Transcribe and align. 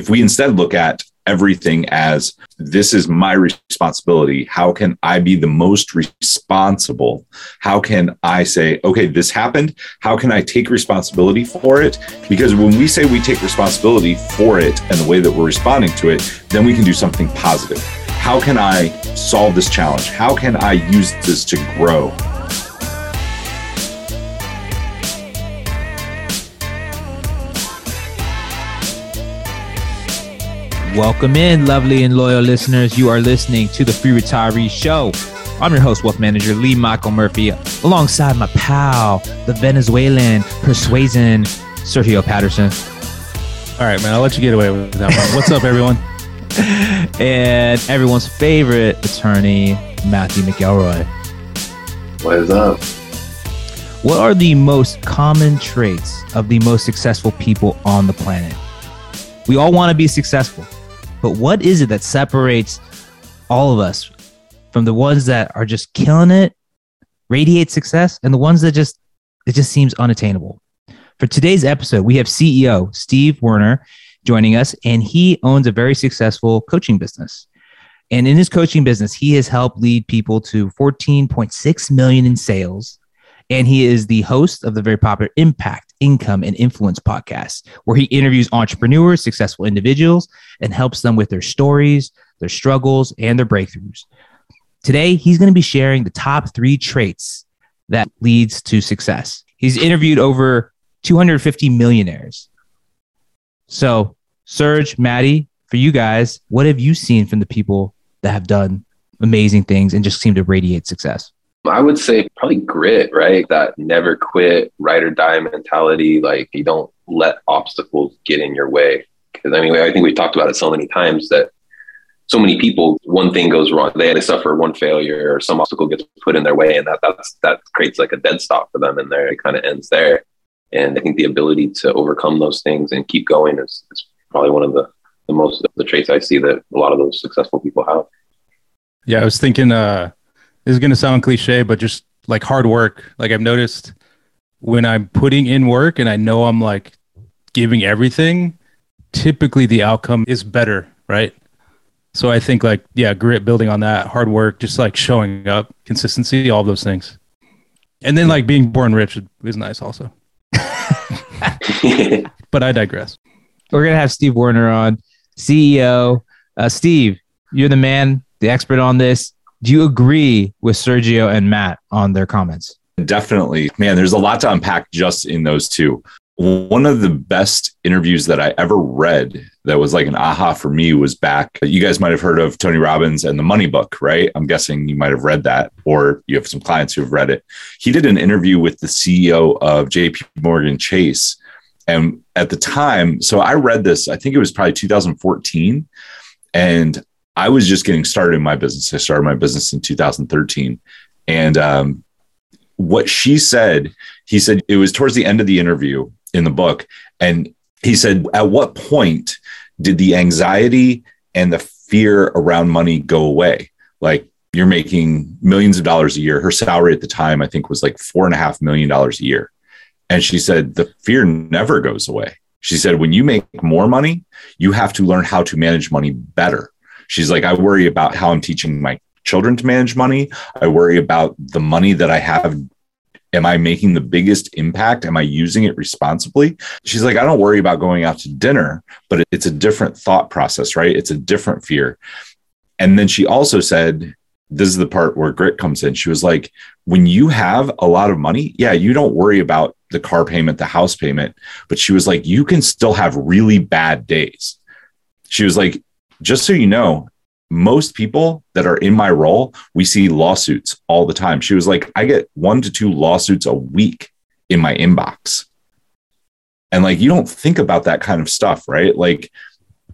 If 0.00 0.08
we 0.08 0.22
instead 0.22 0.56
look 0.56 0.72
at 0.72 1.02
everything 1.26 1.86
as 1.90 2.32
this 2.58 2.94
is 2.94 3.06
my 3.06 3.34
responsibility. 3.34 4.46
How 4.46 4.72
can 4.72 4.98
I 5.02 5.20
be 5.20 5.36
the 5.36 5.46
most 5.46 5.94
responsible? 5.94 7.26
How 7.58 7.80
can 7.80 8.16
I 8.22 8.44
say, 8.44 8.80
okay, 8.82 9.06
this 9.06 9.30
happened? 9.30 9.74
How 10.00 10.16
can 10.16 10.32
I 10.32 10.40
take 10.40 10.70
responsibility 10.70 11.44
for 11.44 11.82
it? 11.82 11.98
Because 12.30 12.54
when 12.54 12.78
we 12.78 12.88
say 12.88 13.04
we 13.04 13.20
take 13.20 13.42
responsibility 13.42 14.14
for 14.14 14.58
it 14.58 14.80
and 14.84 14.98
the 14.98 15.06
way 15.06 15.20
that 15.20 15.30
we're 15.30 15.44
responding 15.44 15.90
to 15.96 16.08
it, 16.08 16.42
then 16.48 16.64
we 16.64 16.72
can 16.74 16.84
do 16.84 16.94
something 16.94 17.28
positive. 17.28 17.82
How 18.08 18.40
can 18.40 18.56
I 18.56 18.88
solve 19.14 19.54
this 19.54 19.68
challenge? 19.68 20.08
How 20.08 20.34
can 20.34 20.56
I 20.56 20.72
use 20.72 21.12
this 21.26 21.44
to 21.44 21.56
grow? 21.76 22.10
Welcome 30.96 31.36
in, 31.36 31.66
lovely 31.66 32.02
and 32.02 32.16
loyal 32.16 32.42
listeners. 32.42 32.98
You 32.98 33.08
are 33.10 33.20
listening 33.20 33.68
to 33.68 33.84
the 33.84 33.92
Free 33.92 34.10
Retiree 34.10 34.68
Show. 34.68 35.12
I'm 35.60 35.72
your 35.72 35.80
host, 35.80 36.02
Wealth 36.02 36.18
Manager 36.18 36.52
Lee 36.52 36.74
Michael 36.74 37.12
Murphy, 37.12 37.50
alongside 37.84 38.36
my 38.36 38.48
pal, 38.48 39.20
the 39.46 39.52
Venezuelan 39.52 40.42
persuasion, 40.62 41.44
Sergio 41.84 42.24
Patterson. 42.24 42.72
All 43.80 43.86
right, 43.86 44.02
man, 44.02 44.12
I'll 44.14 44.20
let 44.20 44.34
you 44.34 44.40
get 44.40 44.52
away 44.52 44.72
with 44.72 44.92
that 44.94 45.16
one. 45.16 45.36
What's 45.36 45.52
up, 45.52 45.62
everyone? 45.62 45.96
and 47.20 47.80
everyone's 47.88 48.26
favorite 48.26 48.98
attorney, 49.04 49.74
Matthew 50.06 50.42
McElroy. 50.42 51.06
What 52.24 52.36
is 52.40 52.50
up? 52.50 52.82
What 54.02 54.18
are 54.18 54.34
the 54.34 54.56
most 54.56 55.00
common 55.02 55.56
traits 55.60 56.20
of 56.34 56.48
the 56.48 56.58
most 56.58 56.84
successful 56.84 57.30
people 57.32 57.78
on 57.84 58.08
the 58.08 58.12
planet? 58.12 58.56
We 59.46 59.56
all 59.56 59.70
want 59.70 59.90
to 59.90 59.96
be 59.96 60.08
successful. 60.08 60.66
But 61.22 61.36
what 61.36 61.62
is 61.62 61.80
it 61.80 61.88
that 61.90 62.02
separates 62.02 62.80
all 63.48 63.72
of 63.72 63.78
us 63.78 64.10
from 64.72 64.84
the 64.84 64.94
ones 64.94 65.26
that 65.26 65.54
are 65.54 65.66
just 65.66 65.92
killing 65.92 66.30
it, 66.30 66.54
radiate 67.28 67.70
success, 67.70 68.18
and 68.22 68.32
the 68.32 68.38
ones 68.38 68.62
that 68.62 68.72
just 68.72 68.98
it 69.46 69.54
just 69.54 69.72
seems 69.72 69.94
unattainable? 69.94 70.60
For 71.18 71.26
today's 71.26 71.64
episode, 71.64 72.02
we 72.02 72.16
have 72.16 72.26
CEO 72.26 72.94
Steve 72.94 73.40
Werner 73.42 73.84
joining 74.24 74.56
us, 74.56 74.74
and 74.84 75.02
he 75.02 75.38
owns 75.42 75.66
a 75.66 75.72
very 75.72 75.94
successful 75.94 76.62
coaching 76.62 76.98
business. 76.98 77.46
And 78.10 78.26
in 78.26 78.36
his 78.36 78.48
coaching 78.48 78.84
business, 78.84 79.12
he 79.12 79.34
has 79.34 79.46
helped 79.46 79.78
lead 79.78 80.06
people 80.08 80.40
to 80.42 80.68
14.6 80.70 81.90
million 81.90 82.26
in 82.26 82.36
sales. 82.36 82.98
And 83.50 83.66
he 83.66 83.84
is 83.84 84.06
the 84.06 84.22
host 84.22 84.64
of 84.64 84.74
the 84.74 84.82
very 84.82 84.96
popular 84.96 85.30
Impact 85.36 85.89
Income 86.00 86.44
and 86.44 86.56
Influence 86.56 86.98
podcast, 86.98 87.68
where 87.84 87.96
he 87.96 88.04
interviews 88.04 88.48
entrepreneurs, 88.52 89.22
successful 89.22 89.64
individuals, 89.64 90.28
and 90.60 90.74
helps 90.74 91.02
them 91.02 91.16
with 91.16 91.28
their 91.28 91.42
stories, 91.42 92.10
their 92.38 92.48
struggles, 92.48 93.14
and 93.18 93.38
their 93.38 93.46
breakthroughs. 93.46 94.04
Today, 94.82 95.14
he's 95.14 95.38
going 95.38 95.50
to 95.50 95.54
be 95.54 95.60
sharing 95.60 96.04
the 96.04 96.10
top 96.10 96.54
three 96.54 96.78
traits 96.78 97.44
that 97.90 98.10
leads 98.20 98.62
to 98.62 98.80
success. 98.80 99.44
He's 99.56 99.76
interviewed 99.76 100.18
over 100.18 100.72
250 101.02 101.68
millionaires. 101.68 102.48
So, 103.66 104.16
Serge, 104.46 104.98
Maddie, 104.98 105.48
for 105.66 105.76
you 105.76 105.92
guys, 105.92 106.40
what 106.48 106.66
have 106.66 106.80
you 106.80 106.94
seen 106.94 107.26
from 107.26 107.40
the 107.40 107.46
people 107.46 107.94
that 108.22 108.32
have 108.32 108.46
done 108.46 108.84
amazing 109.20 109.64
things 109.64 109.94
and 109.94 110.02
just 110.02 110.20
seem 110.20 110.34
to 110.34 110.44
radiate 110.44 110.86
success? 110.86 111.30
I 111.66 111.80
would 111.80 111.98
say 111.98 112.26
probably 112.36 112.56
grit, 112.56 113.10
right? 113.12 113.46
That 113.48 113.76
never 113.76 114.16
quit, 114.16 114.72
ride 114.78 115.02
or 115.02 115.10
die 115.10 115.38
mentality. 115.40 116.20
Like 116.20 116.48
you 116.52 116.64
don't 116.64 116.90
let 117.06 117.38
obstacles 117.46 118.16
get 118.24 118.40
in 118.40 118.54
your 118.54 118.68
way. 118.68 119.06
Because 119.32 119.52
I 119.52 119.60
mean, 119.60 119.76
I 119.76 119.92
think 119.92 120.02
we've 120.02 120.14
talked 120.14 120.36
about 120.36 120.48
it 120.48 120.56
so 120.56 120.70
many 120.70 120.86
times 120.86 121.28
that 121.28 121.50
so 122.26 122.38
many 122.38 122.58
people, 122.58 122.98
one 123.04 123.32
thing 123.32 123.48
goes 123.50 123.72
wrong, 123.72 123.90
they, 123.96 124.14
they 124.14 124.20
suffer 124.20 124.54
one 124.54 124.72
failure 124.72 125.34
or 125.34 125.40
some 125.40 125.60
obstacle 125.60 125.88
gets 125.88 126.04
put 126.22 126.36
in 126.36 126.44
their 126.44 126.54
way, 126.54 126.76
and 126.76 126.86
that 126.86 127.00
that's 127.02 127.36
that 127.42 127.60
creates 127.74 127.98
like 127.98 128.12
a 128.12 128.16
dead 128.16 128.40
stop 128.40 128.70
for 128.72 128.78
them, 128.78 128.98
and 128.98 129.10
there 129.10 129.28
it 129.28 129.42
kind 129.42 129.56
of 129.56 129.64
ends 129.64 129.88
there. 129.88 130.24
And 130.72 130.96
I 130.96 131.02
think 131.02 131.16
the 131.16 131.24
ability 131.24 131.70
to 131.80 131.92
overcome 131.92 132.38
those 132.38 132.62
things 132.62 132.92
and 132.92 133.06
keep 133.08 133.26
going 133.26 133.58
is, 133.58 133.84
is 133.90 134.06
probably 134.30 134.50
one 134.50 134.62
of 134.62 134.72
the 134.72 134.88
the 135.26 135.34
most 135.34 135.66
the 135.76 135.84
traits 135.84 136.08
I 136.08 136.20
see 136.20 136.38
that 136.38 136.62
a 136.74 136.78
lot 136.78 136.92
of 136.92 136.98
those 136.98 137.20
successful 137.20 137.60
people 137.60 137.84
have. 137.84 138.04
Yeah, 139.06 139.20
I 139.20 139.24
was 139.24 139.38
thinking. 139.38 139.72
uh 139.72 140.12
this 140.64 140.72
is 140.72 140.78
going 140.78 140.90
to 140.90 140.96
sound 140.96 141.22
cliche, 141.22 141.62
but 141.62 141.78
just 141.78 142.04
like 142.26 142.42
hard 142.42 142.66
work. 142.66 143.12
Like 143.18 143.30
I've 143.32 143.40
noticed 143.40 143.92
when 144.60 144.84
I'm 144.84 145.08
putting 145.08 145.46
in 145.46 145.66
work 145.66 145.98
and 145.98 146.08
I 146.08 146.16
know 146.16 146.44
I'm 146.44 146.60
like 146.60 146.92
giving 147.52 147.82
everything, 147.82 148.58
typically 149.12 149.66
the 149.66 149.82
outcome 149.82 150.24
is 150.28 150.44
better, 150.44 150.88
right? 151.08 151.34
So 152.14 152.30
I 152.30 152.40
think 152.40 152.62
like 152.62 152.84
yeah, 152.94 153.14
grit 153.14 153.44
building 153.44 153.68
on 153.68 153.80
that, 153.80 154.06
hard 154.06 154.28
work, 154.28 154.60
just 154.60 154.78
like 154.78 154.96
showing 154.96 155.48
up, 155.48 155.74
consistency, 155.84 156.50
all 156.50 156.64
those 156.64 156.82
things. 156.82 157.18
And 158.02 158.16
then 158.16 158.28
like 158.28 158.46
being 158.46 158.70
born 158.70 158.94
rich 158.94 159.18
is 159.44 159.56
nice 159.56 159.82
also. 159.82 160.12
but 162.50 162.62
I 162.62 162.72
digress. 162.72 163.16
We're 163.70 163.84
gonna 163.84 163.96
have 163.96 164.12
Steve 164.12 164.34
Werner 164.34 164.68
on, 164.70 164.98
CEO. 165.36 166.22
Uh, 166.56 166.68
Steve, 166.68 167.18
you're 167.52 167.68
the 167.68 167.76
man, 167.76 168.24
the 168.40 168.50
expert 168.50 168.78
on 168.78 168.98
this. 168.98 169.32
Do 169.62 169.72
you 169.72 169.84
agree 169.84 170.54
with 170.62 170.76
Sergio 170.76 171.32
and 171.32 171.50
Matt 171.50 171.80
on 171.90 172.14
their 172.14 172.26
comments? 172.26 172.78
Definitely. 173.04 173.70
Man, 173.78 173.94
there's 173.94 174.14
a 174.14 174.18
lot 174.18 174.40
to 174.40 174.50
unpack 174.50 174.90
just 174.90 175.26
in 175.26 175.42
those 175.42 175.68
two. 175.68 176.02
One 176.36 176.86
of 176.86 177.02
the 177.02 177.10
best 177.10 177.76
interviews 177.84 178.24
that 178.26 178.40
I 178.40 178.54
ever 178.56 178.76
read 178.78 179.46
that 179.66 179.78
was 179.78 179.92
like 179.92 180.06
an 180.06 180.16
aha 180.16 180.54
for 180.54 180.70
me 180.70 180.94
was 180.94 181.14
back. 181.14 181.58
You 181.62 181.82
guys 181.82 182.00
might 182.00 182.12
have 182.12 182.22
heard 182.22 182.38
of 182.38 182.56
Tony 182.56 182.78
Robbins 182.78 183.24
and 183.24 183.38
the 183.38 183.42
Money 183.42 183.66
Book, 183.66 183.98
right? 184.00 184.30
I'm 184.34 184.46
guessing 184.46 184.88
you 184.88 184.96
might 184.96 185.10
have 185.10 185.24
read 185.24 185.42
that, 185.42 185.72
or 185.84 186.22
you 186.26 186.36
have 186.36 186.48
some 186.48 186.60
clients 186.60 186.94
who 186.94 187.02
have 187.02 187.12
read 187.12 187.28
it. 187.28 187.44
He 187.78 187.92
did 187.92 188.06
an 188.06 188.16
interview 188.16 188.58
with 188.58 188.80
the 188.80 188.86
CEO 188.86 189.58
of 189.60 189.90
JP 189.90 190.26
Morgan 190.40 190.78
Chase. 190.78 191.36
And 191.86 192.22
at 192.36 192.48
the 192.48 192.56
time, 192.56 193.20
so 193.20 193.40
I 193.40 193.54
read 193.54 193.84
this, 193.84 194.08
I 194.08 194.16
think 194.16 194.34
it 194.34 194.38
was 194.38 194.52
probably 194.52 194.72
2014. 194.72 195.86
And 196.54 197.04
I 197.36 197.48
was 197.48 197.66
just 197.66 197.84
getting 197.84 198.04
started 198.04 198.36
in 198.36 198.42
my 198.42 198.56
business. 198.56 198.92
I 198.92 198.98
started 198.98 199.22
my 199.22 199.34
business 199.34 199.72
in 199.72 199.80
2013. 199.80 200.80
And 201.28 201.58
um, 201.58 202.04
what 202.76 203.08
she 203.08 203.38
said, 203.38 203.94
he 204.26 204.38
said 204.38 204.62
it 204.68 204.76
was 204.76 204.92
towards 204.92 205.14
the 205.14 205.24
end 205.24 205.40
of 205.40 205.46
the 205.46 205.58
interview 205.58 206.10
in 206.34 206.44
the 206.44 206.50
book. 206.50 206.86
And 207.18 207.54
he 207.82 207.94
said, 207.94 208.26
At 208.34 208.50
what 208.50 208.74
point 208.74 209.38
did 209.80 209.98
the 209.98 210.16
anxiety 210.16 211.04
and 211.34 211.52
the 211.52 211.58
fear 211.58 212.24
around 212.34 212.68
money 212.70 212.98
go 212.98 213.24
away? 213.24 213.70
Like, 214.00 214.26
you're 214.52 214.66
making 214.66 215.38
millions 215.40 215.78
of 215.78 215.84
dollars 215.84 216.16
a 216.16 216.20
year. 216.20 216.40
Her 216.40 216.50
salary 216.50 216.92
at 216.92 217.00
the 217.00 217.06
time, 217.06 217.40
I 217.40 217.46
think, 217.46 217.68
was 217.68 217.82
like 217.82 217.98
four 217.98 218.26
and 218.26 218.34
a 218.34 218.38
half 218.38 218.60
million 218.60 218.88
dollars 218.88 219.20
a 219.20 219.24
year. 219.24 219.52
And 220.08 220.22
she 220.22 220.38
said, 220.38 220.74
The 220.74 220.92
fear 221.00 221.24
never 221.24 221.80
goes 221.80 222.08
away. 222.08 222.36
She 222.58 222.76
said, 222.76 222.98
When 222.98 223.12
you 223.12 223.24
make 223.24 223.44
more 223.62 223.88
money, 223.88 224.24
you 224.58 224.72
have 224.72 224.92
to 224.94 225.04
learn 225.04 225.24
how 225.24 225.42
to 225.44 225.56
manage 225.56 225.92
money 225.92 226.10
better. 226.10 226.72
She's 227.10 227.28
like, 227.28 227.42
I 227.42 227.54
worry 227.54 227.88
about 227.88 228.14
how 228.14 228.30
I'm 228.30 228.40
teaching 228.40 228.80
my 228.80 229.00
children 229.24 229.56
to 229.56 229.66
manage 229.66 229.96
money. 229.96 230.30
I 230.60 230.68
worry 230.68 230.96
about 230.96 231.34
the 231.38 231.58
money 231.58 231.92
that 231.94 232.08
I 232.08 232.20
have. 232.20 232.56
Am 233.32 233.44
I 233.44 233.56
making 233.56 233.94
the 233.94 234.00
biggest 234.00 234.54
impact? 234.54 235.04
Am 235.04 235.16
I 235.16 235.22
using 235.22 235.64
it 235.64 235.76
responsibly? 235.76 236.56
She's 236.84 237.02
like, 237.02 237.16
I 237.16 237.24
don't 237.24 237.40
worry 237.40 237.58
about 237.58 237.80
going 237.80 238.04
out 238.04 238.18
to 238.20 238.32
dinner, 238.32 238.84
but 239.08 239.24
it's 239.32 239.46
a 239.46 239.50
different 239.50 239.98
thought 239.98 240.30
process, 240.30 240.76
right? 240.76 240.96
It's 240.96 241.10
a 241.10 241.16
different 241.16 241.64
fear. 241.64 241.98
And 242.78 242.96
then 242.96 243.08
she 243.08 243.26
also 243.26 243.58
said, 243.58 244.14
this 244.48 244.68
is 244.68 244.76
the 244.76 244.86
part 244.86 245.16
where 245.16 245.32
grit 245.32 245.58
comes 245.58 245.82
in. 245.82 245.94
She 245.94 246.10
was 246.10 246.22
like, 246.22 246.52
when 246.84 247.06
you 247.06 247.26
have 247.26 247.72
a 247.80 247.88
lot 247.88 248.12
of 248.12 248.18
money, 248.18 248.54
yeah, 248.56 248.72
you 248.72 248.92
don't 248.92 249.16
worry 249.16 249.40
about 249.40 249.76
the 249.90 249.98
car 249.98 250.24
payment, 250.24 250.58
the 250.58 250.64
house 250.64 250.94
payment, 250.94 251.34
but 251.68 251.78
she 251.80 251.92
was 251.92 252.06
like, 252.06 252.24
you 252.24 252.44
can 252.44 252.62
still 252.62 252.92
have 252.92 253.16
really 253.16 253.58
bad 253.58 254.06
days. 254.06 254.60
She 255.28 255.42
was 255.42 255.56
like, 255.56 255.82
just 256.22 256.44
so 256.44 256.52
you 256.52 256.66
know, 256.66 257.08
most 257.50 257.94
people 257.94 258.44
that 258.54 258.66
are 258.66 258.76
in 258.76 258.94
my 258.94 259.10
role, 259.10 259.54
we 259.74 259.84
see 259.84 260.08
lawsuits 260.08 260.80
all 260.86 261.06
the 261.06 261.14
time. 261.14 261.40
She 261.40 261.54
was 261.54 261.66
like, 261.66 261.90
I 261.96 262.04
get 262.04 262.30
one 262.34 262.62
to 262.62 262.70
two 262.70 262.92
lawsuits 262.92 263.46
a 263.46 263.54
week 263.54 264.10
in 264.48 264.60
my 264.60 264.74
inbox. 264.74 265.46
And 266.72 266.84
like, 266.84 267.00
you 267.00 267.08
don't 267.08 267.28
think 267.28 267.58
about 267.58 267.84
that 267.84 268.00
kind 268.00 268.20
of 268.20 268.28
stuff, 268.28 268.68
right? 268.68 268.96
Like, 268.96 269.32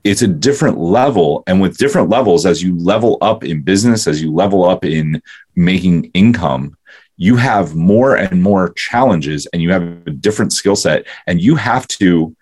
it's 0.05 0.23
a 0.23 0.29
different 0.29 0.79
level. 0.79 1.43
And 1.47 1.61
with 1.61 1.79
different 1.79 2.11
levels, 2.11 2.45
as 2.45 2.63
you 2.63 2.79
level 2.79 3.19
up 3.23 3.43
in 3.43 3.63
business, 3.63 4.07
as 4.07 4.23
you 4.23 4.33
level 4.33 4.65
up 4.65 4.85
in 4.85 5.23
making 5.57 6.05
income, 6.13 6.77
you 7.17 7.37
have 7.37 7.75
more 7.75 8.17
and 8.17 8.43
more 8.43 8.75
challenges 8.75 9.47
and 9.47 9.63
you 9.63 9.73
have 9.73 9.83
a 9.83 10.11
different 10.11 10.53
skill 10.53 10.77
set. 10.77 11.07
And 11.27 11.41
you 11.41 11.57
have 11.57 11.89
to, 11.89 12.37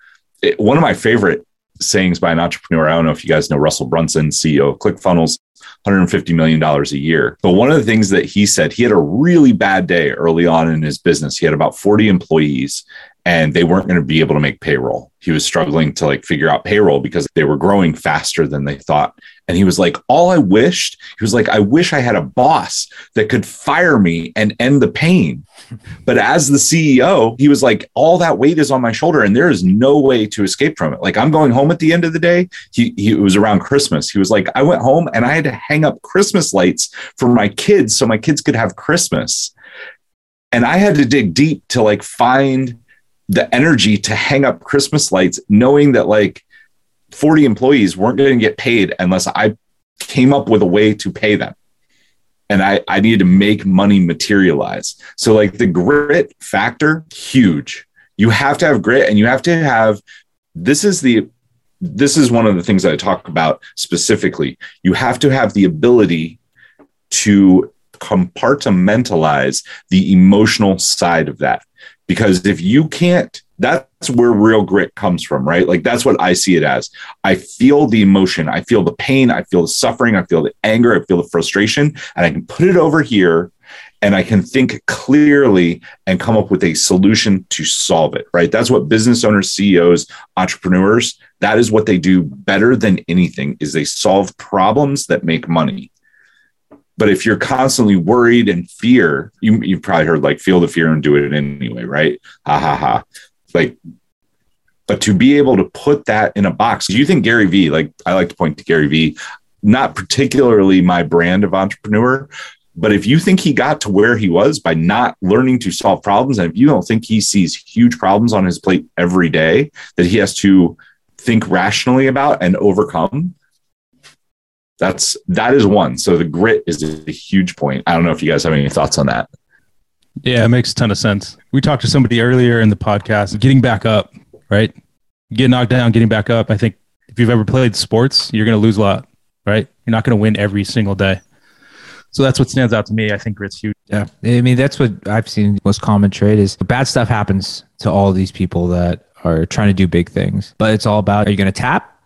one 0.57 0.77
of 0.77 0.83
my 0.83 0.95
favorite 0.95 1.47
sayings 1.89 2.19
by 2.19 2.33
an 2.33 2.41
entrepreneur. 2.41 2.89
I 2.89 2.95
don't 2.95 3.05
know 3.05 3.13
if 3.13 3.25
you 3.25 3.29
guys 3.29 3.51
know 3.51 3.57
Russell 3.57 3.87
Brunson, 3.87 4.29
CEO 4.29 4.73
of 4.73 4.79
ClickFunnels, 4.79 5.39
$150 5.87 6.35
million 6.35 6.63
a 6.63 6.83
year. 6.97 7.39
But 7.43 7.53
one 7.53 7.71
of 7.71 7.77
the 7.77 7.83
things 7.83 8.11
that 8.11 8.25
he 8.25 8.47
said, 8.47 8.73
he 8.73 8.83
had 8.83 8.93
a 8.93 8.97
really 8.97 9.53
bad 9.53 9.87
day 9.87 10.11
early 10.11 10.47
on 10.47 10.71
in 10.71 10.83
his 10.83 10.99
business. 10.99 11.39
He 11.39 11.47
had 11.47 11.55
about 11.55 11.77
40 11.77 12.09
employees 12.09 12.85
and 13.27 13.55
they 13.55 13.65
weren't 13.65 13.87
going 13.87 14.01
to 14.01 14.07
be 14.07 14.21
able 14.21 14.35
to 14.35 14.41
make 14.41 14.61
payroll. 14.61 15.11
He 15.21 15.31
was 15.31 15.45
struggling 15.45 15.95
to 15.95 16.07
like 16.07 16.25
figure 16.25 16.49
out 16.49 16.65
payroll 16.65 17.01
because 17.01 17.27
they 17.35 17.45
were 17.45 17.57
growing 17.57 17.95
faster 17.95 18.47
than 18.47 18.65
they 18.65 18.77
thought. 18.77 19.19
And 19.46 19.56
he 19.56 19.64
was 19.64 19.79
like, 19.79 19.96
All 20.08 20.31
I 20.31 20.38
wished, 20.38 21.00
he 21.19 21.25
was 21.25 21.35
like, 21.35 21.49
I 21.49 21.58
wish 21.58 21.93
I 21.93 22.00
had 22.00 22.17
a 22.17 22.23
boss 22.23 22.88
that 23.14 23.29
could 23.29 23.44
fire 23.44 23.99
me 23.99 24.32
and 24.37 24.56
end 24.58 24.82
the 24.82 24.88
pain. 24.88 25.46
But 26.05 26.19
as 26.19 26.49
the 26.49 26.58
CEO, 26.58 27.38
he 27.38 27.49
was 27.49 27.62
like, 27.62 27.91
All 27.94 28.19
that 28.19 28.38
weight 28.38 28.58
is 28.58 28.70
on 28.70 28.81
my 28.81 28.93
shoulder 28.93 29.23
and 29.23 29.35
there 29.35 29.50
is 29.50 29.64
no 29.64 29.99
way 29.99 30.26
to 30.26 30.44
escape 30.44 30.79
from 30.79 30.93
it. 30.94 31.02
Like, 31.02 31.17
I'm 31.17 31.31
going 31.31 31.50
home 31.50 31.70
at 31.70 31.79
the 31.79 31.93
end 31.93 32.05
of 32.05 32.12
the 32.12 32.19
day. 32.19 32.49
He, 32.73 32.94
he 32.96 33.12
it 33.12 33.20
was 33.20 33.37
around 33.37 33.61
Christmas. 33.61 34.11
He 34.11 34.19
was 34.19 34.31
like, 34.31 34.49
I 34.55 34.62
went 34.62 34.82
home 34.82 35.08
and 35.14 35.25
I 35.25 35.32
had 35.32 35.44
to 35.44 35.52
hang 35.52 35.85
up 35.85 36.00
Christmas 36.02 36.52
lights 36.52 36.94
for 37.17 37.29
my 37.29 37.49
kids 37.49 37.96
so 37.96 38.06
my 38.06 38.19
kids 38.19 38.41
could 38.41 38.56
have 38.56 38.76
Christmas. 38.76 39.55
And 40.52 40.64
I 40.64 40.76
had 40.76 40.94
to 40.96 41.05
dig 41.05 41.35
deep 41.35 41.64
to 41.69 41.82
like 41.82 42.02
find 42.02 42.79
the 43.29 43.52
energy 43.55 43.96
to 43.96 44.14
hang 44.14 44.44
up 44.44 44.61
Christmas 44.61 45.11
lights, 45.11 45.41
knowing 45.49 45.93
that 45.93 46.06
like 46.06 46.44
40 47.15 47.45
employees 47.45 47.97
weren't 47.97 48.19
going 48.19 48.39
to 48.39 48.45
get 48.45 48.59
paid 48.59 48.95
unless 48.99 49.27
I 49.27 49.57
came 50.01 50.33
up 50.35 50.49
with 50.49 50.63
a 50.63 50.67
way 50.67 50.95
to 50.95 51.13
pay 51.13 51.37
them. 51.37 51.55
And 52.51 52.63
I, 52.63 52.83
I 52.89 53.01
needed 53.01 53.21
to 53.21 53.25
make 53.25 53.65
money 53.65 54.01
materialize. 54.01 54.97
So, 55.17 55.35
like 55.35 55.55
the 55.55 55.67
grit 55.67 56.35
factor, 56.41 57.05
huge. 57.13 57.87
You 58.17 58.31
have 58.31 58.59
to 58.59 58.67
have 58.67 58.83
grit 58.83 59.09
and 59.09 59.19
you 59.19 59.27
have 59.27 59.43
to 59.43 59.57
have 59.57 60.01
this 60.55 60.85
is 60.85 61.01
the 61.01 61.29
this 61.81 62.17
is 62.17 62.31
one 62.31 62.47
of 62.47 62.55
the 62.55 62.63
things 62.63 62.83
that 62.83 62.93
I 62.93 62.97
talk 62.97 63.29
about 63.29 63.63
specifically. 63.77 64.59
You 64.83 64.93
have 64.93 65.19
to 65.21 65.31
have 65.31 65.53
the 65.53 65.65
ability 65.65 66.39
to 67.11 67.73
compartmentalize 67.95 69.67
the 69.91 70.13
emotional 70.13 70.79
side 70.79 71.29
of 71.29 71.39
that 71.39 71.63
because 72.07 72.45
if 72.47 72.61
you 72.61 72.89
can't 72.89 73.43
that's 73.59 74.11
where 74.11 74.33
real 74.33 74.62
grit 74.62 74.95
comes 74.95 75.23
from 75.25 75.47
right? 75.47 75.69
Like 75.69 75.83
that's 75.83 76.05
what 76.05 76.21
i 76.21 76.33
see 76.33 76.56
it 76.56 76.62
as. 76.62 76.91
I 77.23 77.37
feel 77.37 77.87
the 77.87 78.03
emotion. 78.03 78.49
I 78.49 78.62
feel 78.62 78.83
the 78.83 78.95
pain. 78.95 79.31
I 79.31 79.45
feel 79.45 79.62
the 79.62 79.69
suffering. 79.69 80.17
I 80.17 80.25
feel 80.25 80.43
the 80.43 80.53
anger. 80.62 80.95
I 80.95 81.05
feel 81.05 81.23
the 81.23 81.29
frustration. 81.29 81.95
And 82.17 82.27
i 82.27 82.31
can 82.31 82.47
put 82.47 82.69
it 82.69 82.77
over 82.77 83.03
here 83.03 83.51
and 84.03 84.15
i 84.15 84.23
can 84.23 84.43
think 84.43 84.85
clearly 84.87 85.81
and 86.06 86.21
come 86.21 86.37
up 86.37 86.51
with 86.51 86.62
a 86.65 86.75
solution 86.75 87.47
to 87.51 87.65
solve 87.65 88.15
it 88.15 88.27
right? 88.33 88.51
That's 88.51 88.71
what 88.71 88.89
business 88.89 89.25
owners 89.25 89.51
ceos 89.53 90.06
entrepreneurs 90.37 91.19
that 91.45 91.59
is 91.59 91.71
what 91.71 91.85
they 91.85 91.99
do 91.99 92.23
better 92.23 92.75
than 92.75 93.01
anything 93.06 93.59
is 93.61 93.75
they 93.75 93.85
solve 93.85 94.35
problems 94.39 95.09
that 95.09 95.25
make 95.25 95.47
money. 95.47 95.93
But 96.97 97.11
if 97.11 97.27
you're 97.27 97.37
constantly 97.37 97.97
worried 97.97 98.49
and 98.49 98.71
fear, 98.71 99.31
you, 99.43 99.61
you've 99.62 99.83
probably 99.83 100.06
heard 100.06 100.23
like 100.23 100.41
feel 100.41 100.59
the 100.59 100.69
fear 100.69 100.91
and 100.91 101.03
do 101.03 101.17
it 101.17 101.35
anyway, 101.35 101.85
right? 101.85 102.19
Ha 102.47 102.59
ha 102.59 102.77
ha. 102.77 103.03
Like, 103.55 103.79
but 104.87 105.01
to 105.03 105.15
be 105.15 105.39
able 105.39 105.56
to 105.56 105.65
put 105.65 106.05
that 106.06 106.37
in 106.37 106.45
a 106.45 106.53
box, 106.53 106.89
do 106.89 106.99
you 106.99 107.06
think 107.06 107.25
Gary 107.25 107.47
Vee, 107.47 107.71
like 107.71 107.93
I 108.05 108.12
like 108.12 108.29
to 108.29 108.37
point 108.37 108.59
to 108.59 108.65
Gary 108.65 108.87
Vee, 108.87 109.17
not 109.62 109.95
particularly 109.95 110.83
my 110.83 111.03
brand 111.03 111.45
of 111.45 111.55
entrepreneur, 111.55 112.29
but 112.77 112.93
if 112.93 113.06
you 113.06 113.19
think 113.19 113.41
he 113.41 113.53
got 113.53 113.81
to 113.83 113.91
where 113.91 114.17
he 114.17 114.29
was 114.29 114.59
by 114.59 114.75
not 114.75 115.17
learning 115.23 115.61
to 115.61 115.71
solve 115.71 116.03
problems, 116.03 116.39
and 116.39 116.51
if 116.51 116.56
you 116.59 116.67
don't 116.67 116.83
think 116.83 117.05
he 117.05 117.21
sees 117.21 117.56
huge 117.56 117.99
problems 117.99 118.33
on 118.33 118.45
his 118.45 118.59
plate 118.59 118.85
every 118.99 119.29
day 119.29 119.71
that 119.97 120.06
he 120.06 120.19
has 120.19 120.35
to 120.37 120.77
think 121.17 121.49
rationally 121.49 122.09
about 122.09 122.43
and 122.43 122.56
overcome, 122.56 123.35
that's 124.79 125.17
that 125.29 125.55
is 125.55 125.65
one. 125.65 125.97
So 125.99 126.17
the 126.17 126.25
grit 126.25 126.65
is 126.67 126.83
a 126.83 127.11
huge 127.12 127.55
point. 127.56 127.85
I 127.87 127.95
don't 127.95 128.05
know 128.05 128.11
if 128.11 128.23
you 128.23 128.31
guys 128.31 128.43
have 128.43 128.53
any 128.53 128.69
thoughts 128.69 128.99
on 128.99 129.06
that. 129.06 129.31
Yeah, 130.23 130.45
it 130.45 130.49
makes 130.49 130.73
a 130.73 130.75
ton 130.75 130.91
of 130.91 130.99
sense. 130.99 131.37
We 131.55 131.61
talked 131.61 131.83
to 131.83 131.89
somebody 131.89 132.21
earlier 132.21 132.61
in 132.61 132.69
the 132.69 132.75
podcast, 132.75 133.39
getting 133.39 133.61
back 133.61 133.87
up, 133.87 134.12
right? 134.51 134.75
Get 135.33 135.51
knocked 135.51 135.71
down, 135.71 135.93
getting 135.93 136.09
back 136.09 136.29
up. 136.29 136.51
I 136.51 136.56
think 136.56 136.75
if 137.06 137.17
you've 137.17 137.31
ever 137.31 137.45
played 137.45 137.77
sports, 137.77 138.29
you're 138.33 138.45
going 138.45 138.56
to 138.56 138.61
lose 138.61 138.77
a 138.77 138.81
lot, 138.81 139.09
right? 139.47 139.69
You're 139.87 139.93
not 139.93 140.03
going 140.03 140.19
to 140.19 140.21
win 140.21 140.37
every 140.37 140.65
single 140.65 140.97
day. 140.97 141.21
So 142.11 142.25
that's 142.25 142.41
what 142.41 142.51
stands 142.51 142.73
out 142.73 142.87
to 142.87 142.93
me. 142.93 143.12
I 143.12 143.19
think 143.19 143.37
grit's 143.37 143.61
huge. 143.61 143.77
Yeah. 143.87 144.09
I 144.25 144.41
mean, 144.41 144.56
that's 144.56 144.81
what 144.81 145.06
I've 145.06 145.29
seen 145.29 145.61
most 145.65 145.81
common 145.81 146.11
trait 146.11 146.41
is 146.41 146.56
bad 146.56 146.89
stuff 146.89 147.06
happens 147.06 147.62
to 147.79 147.89
all 147.89 148.11
these 148.11 148.33
people 148.33 148.67
that 148.69 149.06
are 149.23 149.47
trying 149.47 149.69
to 149.69 149.75
do 149.75 149.87
big 149.87 150.11
things. 150.11 150.56
But 150.59 150.75
it's 150.75 150.87
all 150.87 150.99
about 150.99 151.29
are 151.29 151.31
you 151.31 151.37
going 151.37 151.47
to 151.47 151.53
tap 151.53 151.97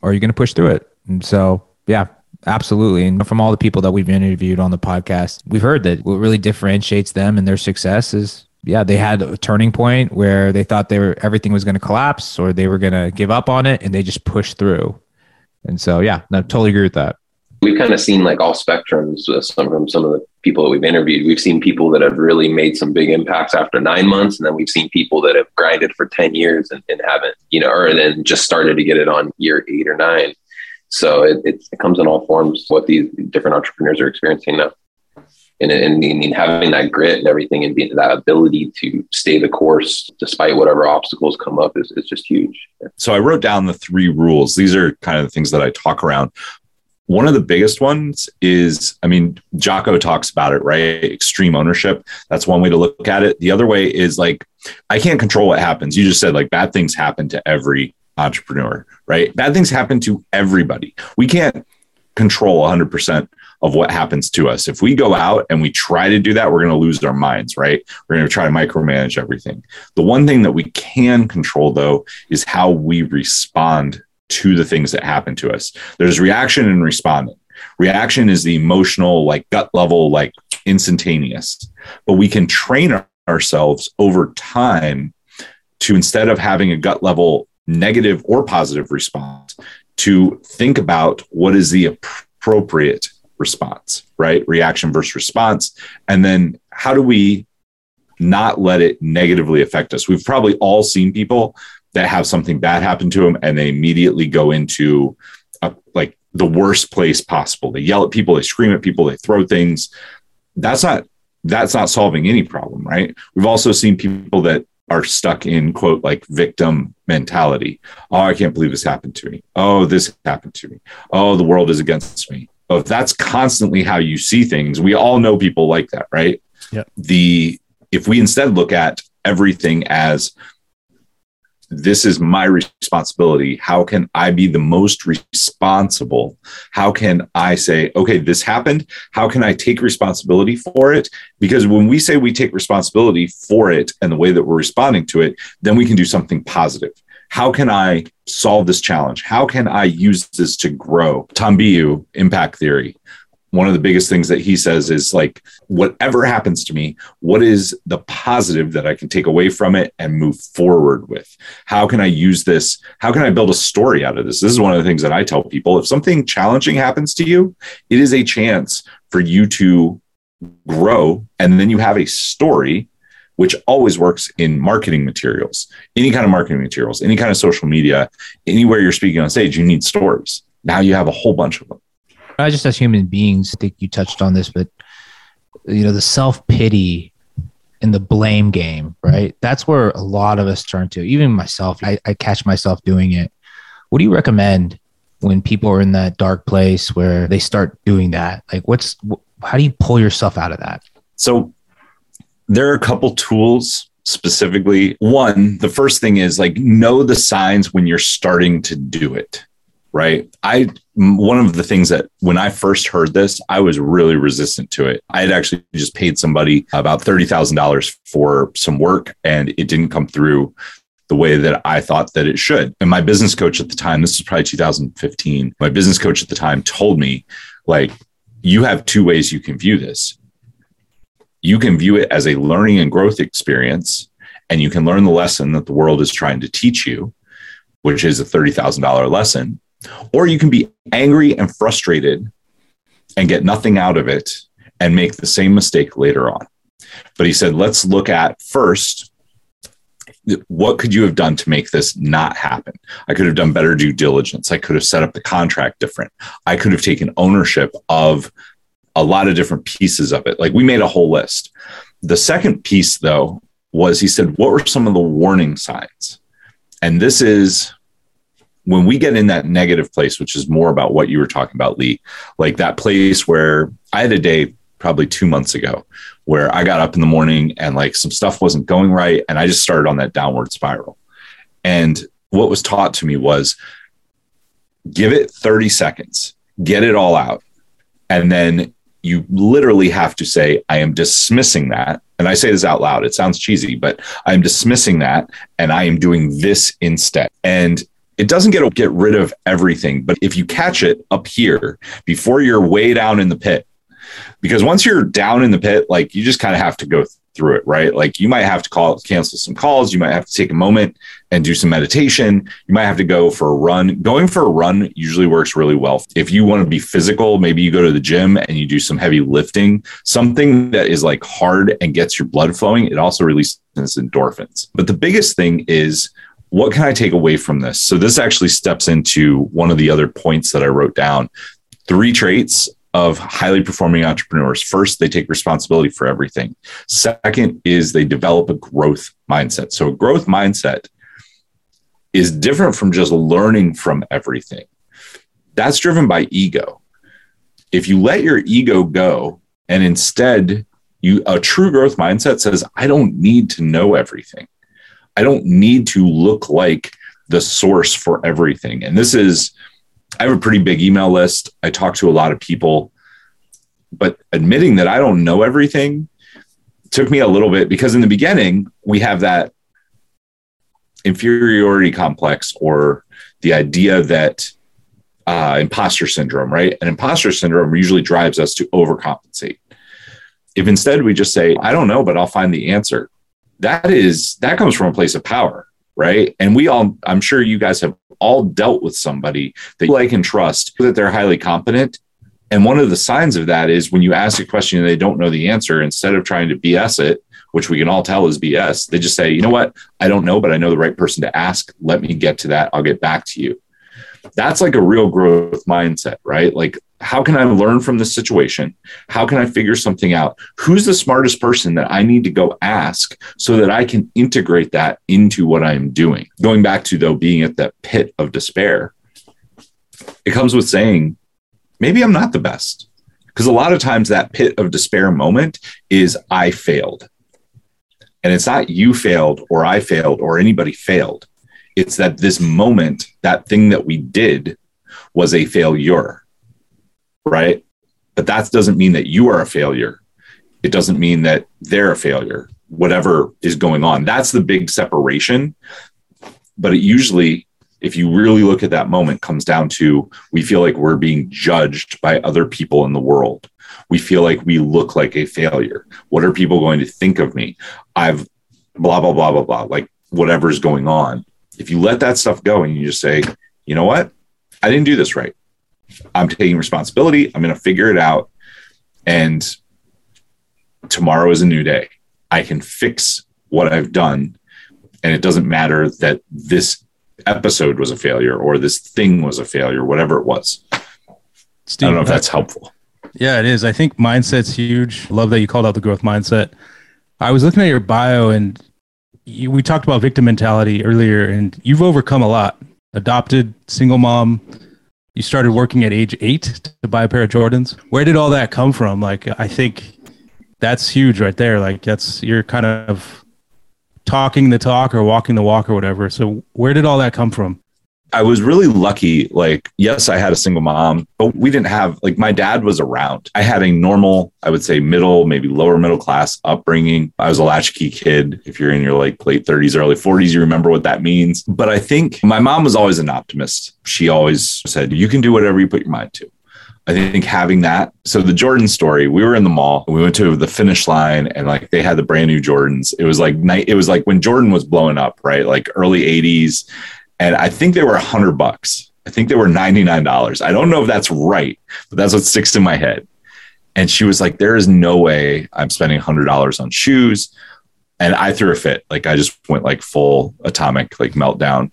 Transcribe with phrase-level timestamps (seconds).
[0.00, 0.88] or are you going to push through it?
[1.08, 2.06] And so yeah,
[2.46, 3.04] absolutely.
[3.08, 6.18] And from all the people that we've interviewed on the podcast, we've heard that what
[6.18, 10.64] really differentiates them and their success is yeah, they had a turning point where they
[10.64, 13.48] thought they were everything was going to collapse or they were going to give up
[13.48, 14.98] on it and they just pushed through.
[15.64, 17.16] And so yeah, I totally agree with that.
[17.60, 20.70] We've kind of seen like all spectrums with some from some of the people that
[20.70, 21.26] we've interviewed.
[21.26, 24.54] We've seen people that have really made some big impacts after nine months, and then
[24.54, 27.94] we've seen people that have grinded for 10 years and, and haven't, you know, or
[27.94, 30.34] then just started to get it on year eight or nine.
[30.88, 34.72] So it, it, it comes in all forms, what these different entrepreneurs are experiencing now.
[35.62, 39.48] And, and, and having that grit and everything and being that ability to stay the
[39.48, 42.68] course despite whatever obstacles come up is, is just huge.
[42.96, 44.56] So I wrote down the three rules.
[44.56, 46.32] These are kind of the things that I talk around.
[47.06, 51.04] One of the biggest ones is, I mean, Jocko talks about it, right?
[51.04, 52.04] Extreme ownership.
[52.28, 53.38] That's one way to look at it.
[53.38, 54.44] The other way is like,
[54.90, 55.96] I can't control what happens.
[55.96, 59.34] You just said like bad things happen to every entrepreneur, right?
[59.36, 60.94] Bad things happen to everybody.
[61.16, 61.66] We can't
[62.14, 63.28] control 100%
[63.62, 64.68] of what happens to us.
[64.68, 67.12] If we go out and we try to do that, we're going to lose our
[67.12, 67.82] minds, right?
[68.08, 69.64] We're going to try to micromanage everything.
[69.94, 74.92] The one thing that we can control, though, is how we respond to the things
[74.92, 75.72] that happen to us.
[75.98, 77.36] There's reaction and responding.
[77.78, 80.32] Reaction is the emotional, like gut level, like
[80.66, 81.70] instantaneous,
[82.06, 85.14] but we can train ourselves over time
[85.80, 89.56] to instead of having a gut level negative or positive response
[89.96, 93.08] to think about what is the appropriate
[93.42, 94.46] response, right?
[94.46, 95.76] Reaction versus response.
[96.08, 97.46] And then how do we
[98.20, 100.08] not let it negatively affect us?
[100.08, 101.56] We've probably all seen people
[101.94, 105.16] that have something bad happen to them and they immediately go into
[105.60, 107.72] a, like the worst place possible.
[107.72, 109.90] They yell at people, they scream at people, they throw things.
[110.56, 111.06] That's not
[111.44, 113.14] that's not solving any problem, right?
[113.34, 117.80] We've also seen people that are stuck in quote like victim mentality.
[118.10, 119.42] Oh, I can't believe this happened to me.
[119.56, 120.80] Oh, this happened to me.
[121.10, 122.48] Oh, the world is against me.
[122.78, 126.42] If that's constantly how you see things, we all know people like that, right?
[126.70, 126.84] Yeah.
[126.96, 127.58] The
[127.90, 130.32] if we instead look at everything as
[131.72, 133.56] this is my responsibility.
[133.56, 136.36] How can I be the most responsible?
[136.70, 138.86] How can I say, okay, this happened?
[139.12, 141.08] How can I take responsibility for it?
[141.40, 145.06] Because when we say we take responsibility for it and the way that we're responding
[145.06, 146.92] to it, then we can do something positive.
[147.32, 149.22] How can I solve this challenge?
[149.22, 151.26] How can I use this to grow?
[151.32, 152.94] Tom Bilyeu, impact theory.
[153.52, 157.42] one of the biggest things that he says is like, whatever happens to me, what
[157.42, 161.34] is the positive that I can take away from it and move forward with?
[161.64, 162.78] How can I use this?
[162.98, 164.42] How can I build a story out of this?
[164.42, 165.78] This is one of the things that I tell people.
[165.78, 167.56] If something challenging happens to you,
[167.88, 170.02] it is a chance for you to
[170.68, 171.26] grow.
[171.38, 172.88] And then you have a story,
[173.42, 177.66] which always works in marketing materials, any kind of marketing materials, any kind of social
[177.66, 178.08] media,
[178.46, 180.42] anywhere you're speaking on stage, you need stories.
[180.62, 181.80] Now you have a whole bunch of them.
[182.38, 184.68] I just as human beings, I think you touched on this, but
[185.66, 187.12] you know, the self pity
[187.80, 189.34] and the blame game, right?
[189.40, 191.02] That's where a lot of us turn to.
[191.02, 193.32] Even myself, I, I catch myself doing it.
[193.88, 194.78] What do you recommend
[195.18, 198.44] when people are in that dark place where they start doing that?
[198.52, 198.96] Like, what's
[199.42, 200.84] how do you pull yourself out of that?
[201.16, 201.52] So,
[202.48, 204.96] there are a couple tools specifically.
[204.98, 209.44] One, the first thing is like know the signs when you're starting to do it
[209.92, 210.34] right?
[210.42, 214.70] I one of the things that when I first heard this, I was really resistant
[214.72, 215.02] to it.
[215.10, 219.68] I had actually just paid somebody about thirty thousand dollars for some work, and it
[219.68, 220.54] didn't come through
[221.08, 222.74] the way that I thought that it should.
[222.80, 226.30] And my business coach at the time, this is probably 2015, my business coach at
[226.30, 227.26] the time told me,
[227.66, 227.90] like,
[228.42, 230.16] you have two ways you can view this.
[231.42, 234.08] You can view it as a learning and growth experience,
[234.48, 237.12] and you can learn the lesson that the world is trying to teach you,
[237.82, 239.60] which is a $30,000 lesson
[240.12, 242.30] or you can be angry and frustrated
[243.16, 244.30] and get nothing out of it
[244.80, 246.46] and make the same mistake later on.
[247.16, 249.10] But he said, let's look at first
[250.46, 252.74] what could you have done to make this not happen?
[253.08, 254.52] I could have done better due diligence.
[254.52, 256.12] I could have set up the contract different.
[256.46, 258.30] I could have taken ownership of
[258.94, 260.38] a lot of different pieces of it.
[260.38, 261.50] Like we made a whole list.
[262.02, 263.40] The second piece, though,
[263.72, 266.20] was he said, What were some of the warning signs?
[266.82, 267.72] And this is
[268.64, 271.56] when we get in that negative place, which is more about what you were talking
[271.56, 272.00] about, Lee,
[272.38, 275.86] like that place where I had a day probably two months ago
[276.24, 279.24] where I got up in the morning and like some stuff wasn't going right.
[279.28, 280.98] And I just started on that downward spiral.
[281.64, 283.56] And what was taught to me was
[284.90, 287.42] give it 30 seconds, get it all out.
[288.10, 292.02] And then you literally have to say, I am dismissing that.
[292.18, 293.04] And I say this out loud.
[293.04, 295.28] It sounds cheesy, but I'm dismissing that
[295.58, 297.30] and I am doing this instead.
[297.42, 297.82] And
[298.16, 302.42] it doesn't get get rid of everything, but if you catch it up here before
[302.42, 303.66] you're way down in the pit,
[304.40, 307.04] because once you're down in the pit, like you just kind of have to go
[307.34, 307.94] through it, right?
[307.94, 310.54] Like you might have to call cancel some calls, you might have to take a
[310.54, 310.96] moment
[311.30, 312.48] and do some meditation.
[312.66, 314.00] You might have to go for a run.
[314.02, 316.04] Going for a run usually works really well.
[316.14, 318.78] If you want to be physical, maybe you go to the gym and you do
[318.78, 322.86] some heavy lifting, something that is like hard and gets your blood flowing.
[322.86, 324.68] It also releases endorphins.
[324.74, 326.10] But the biggest thing is
[326.50, 327.82] what can I take away from this?
[327.82, 331.30] So this actually steps into one of the other points that I wrote down.
[331.88, 334.62] Three traits of highly performing entrepreneurs.
[334.62, 336.54] First, they take responsibility for everything.
[336.88, 339.72] Second is they develop a growth mindset.
[339.72, 340.88] So a growth mindset
[342.12, 344.64] is different from just learning from everything.
[345.54, 346.82] That's driven by ego.
[347.70, 350.66] If you let your ego go and instead
[351.00, 354.46] you a true growth mindset says I don't need to know everything.
[355.16, 356.92] I don't need to look like
[357.28, 358.84] the source for everything.
[358.84, 359.52] And this is,
[360.18, 361.50] I have a pretty big email list.
[361.62, 362.92] I talk to a lot of people,
[363.90, 366.08] but admitting that I don't know everything
[366.90, 369.52] took me a little bit because in the beginning, we have that
[371.04, 373.04] inferiority complex or
[373.40, 374.50] the idea that
[375.26, 376.76] uh, imposter syndrome, right?
[376.80, 379.58] And imposter syndrome usually drives us to overcompensate.
[380.54, 383.10] If instead we just say, I don't know, but I'll find the answer,
[383.62, 385.66] that is that comes from a place of power
[385.96, 389.92] right and we all i'm sure you guys have all dealt with somebody that you
[389.92, 390.12] like?
[390.12, 391.98] and trust that they're highly competent.
[392.50, 394.96] And one of the signs of that is when you ask a question and they
[394.96, 398.26] don't know the answer instead of trying to bs it which we can all tell
[398.26, 399.74] is bs they just say you know what?
[400.00, 401.72] I don't know but i know the right person to ask.
[401.80, 402.70] Let me get to that.
[402.72, 403.60] I'll get back to you.
[404.36, 406.54] That's like a real growth mindset right?
[406.54, 408.76] Like how can I learn from this situation?
[409.08, 410.38] How can I figure something out?
[410.58, 414.72] Who's the smartest person that I need to go ask so that I can integrate
[414.72, 416.28] that into what I'm doing?
[416.40, 418.94] Going back to, though, being at that pit of despair,
[420.24, 421.16] it comes with saying,
[421.80, 422.88] maybe I'm not the best.
[423.26, 425.58] Because a lot of times that pit of despair moment
[425.90, 427.08] is, I failed.
[428.22, 431.26] And it's not you failed or I failed or anybody failed.
[431.74, 434.56] It's that this moment, that thing that we did
[435.14, 436.21] was a failure
[437.24, 437.64] right?
[438.14, 440.00] But that doesn't mean that you are a failure.
[440.62, 444.04] It doesn't mean that they're a failure, whatever is going on.
[444.04, 445.54] That's the big separation.
[446.58, 447.46] But it usually
[447.82, 451.28] if you really look at that moment, comes down to we feel like we're being
[451.28, 453.50] judged by other people in the world.
[453.90, 455.86] We feel like we look like a failure.
[456.08, 457.56] What are people going to think of me?
[457.96, 458.26] I've
[458.76, 461.24] blah, blah, blah, blah, blah, like whatever's going on.
[461.58, 463.22] If you let that stuff go and you just say,
[463.66, 464.12] you know what?
[464.62, 465.34] I didn't do this right.
[466.14, 467.34] I'm taking responsibility.
[467.34, 468.30] I'm going to figure it out.
[469.06, 469.44] And
[470.88, 471.88] tomorrow is a new day.
[472.30, 474.36] I can fix what I've done.
[475.02, 476.84] And it doesn't matter that this
[477.26, 480.64] episode was a failure or this thing was a failure, whatever it was.
[481.66, 482.72] Steve, I don't know if that's helpful.
[483.14, 483.64] Yeah, it is.
[483.64, 485.10] I think mindset's huge.
[485.10, 486.52] Love that you called out the growth mindset.
[487.20, 488.60] I was looking at your bio and
[489.24, 492.60] you, we talked about victim mentality earlier, and you've overcome a lot.
[492.92, 494.40] Adopted, single mom.
[495.14, 497.78] You started working at age eight to buy a pair of Jordans.
[497.90, 499.00] Where did all that come from?
[499.00, 499.98] Like, I think
[500.58, 501.60] that's huge right there.
[501.60, 503.22] Like, that's you're kind of
[504.06, 506.08] talking the talk or walking the walk or whatever.
[506.08, 507.60] So, where did all that come from?
[508.12, 509.28] I was really lucky.
[509.28, 512.78] Like, yes, I had a single mom, but we didn't have, like, my dad was
[512.78, 513.30] around.
[513.34, 517.12] I had a normal, I would say middle, maybe lower middle class upbringing.
[517.18, 518.42] I was a latchkey kid.
[518.44, 521.42] If you're in your like late 30s, early 40s, you remember what that means.
[521.44, 523.76] But I think my mom was always an optimist.
[523.84, 526.30] She always said, you can do whatever you put your mind to.
[526.86, 527.92] I think having that.
[528.04, 529.84] So the Jordan story, we were in the mall.
[529.86, 532.92] We went to the finish line and like they had the brand new Jordans.
[532.98, 533.68] It was like night.
[533.68, 535.46] It was like when Jordan was blowing up, right?
[535.46, 536.68] Like early 80s
[537.22, 538.90] and I think they were a hundred bucks.
[539.06, 540.42] I think they were $99.
[540.42, 541.56] I don't know if that's right,
[541.88, 543.06] but that's what sticks in my head.
[543.76, 547.32] And she was like, there is no way I'm spending hundred dollars on shoes.
[548.00, 548.84] And I threw a fit.
[548.90, 551.70] Like I just went like full atomic, like meltdown.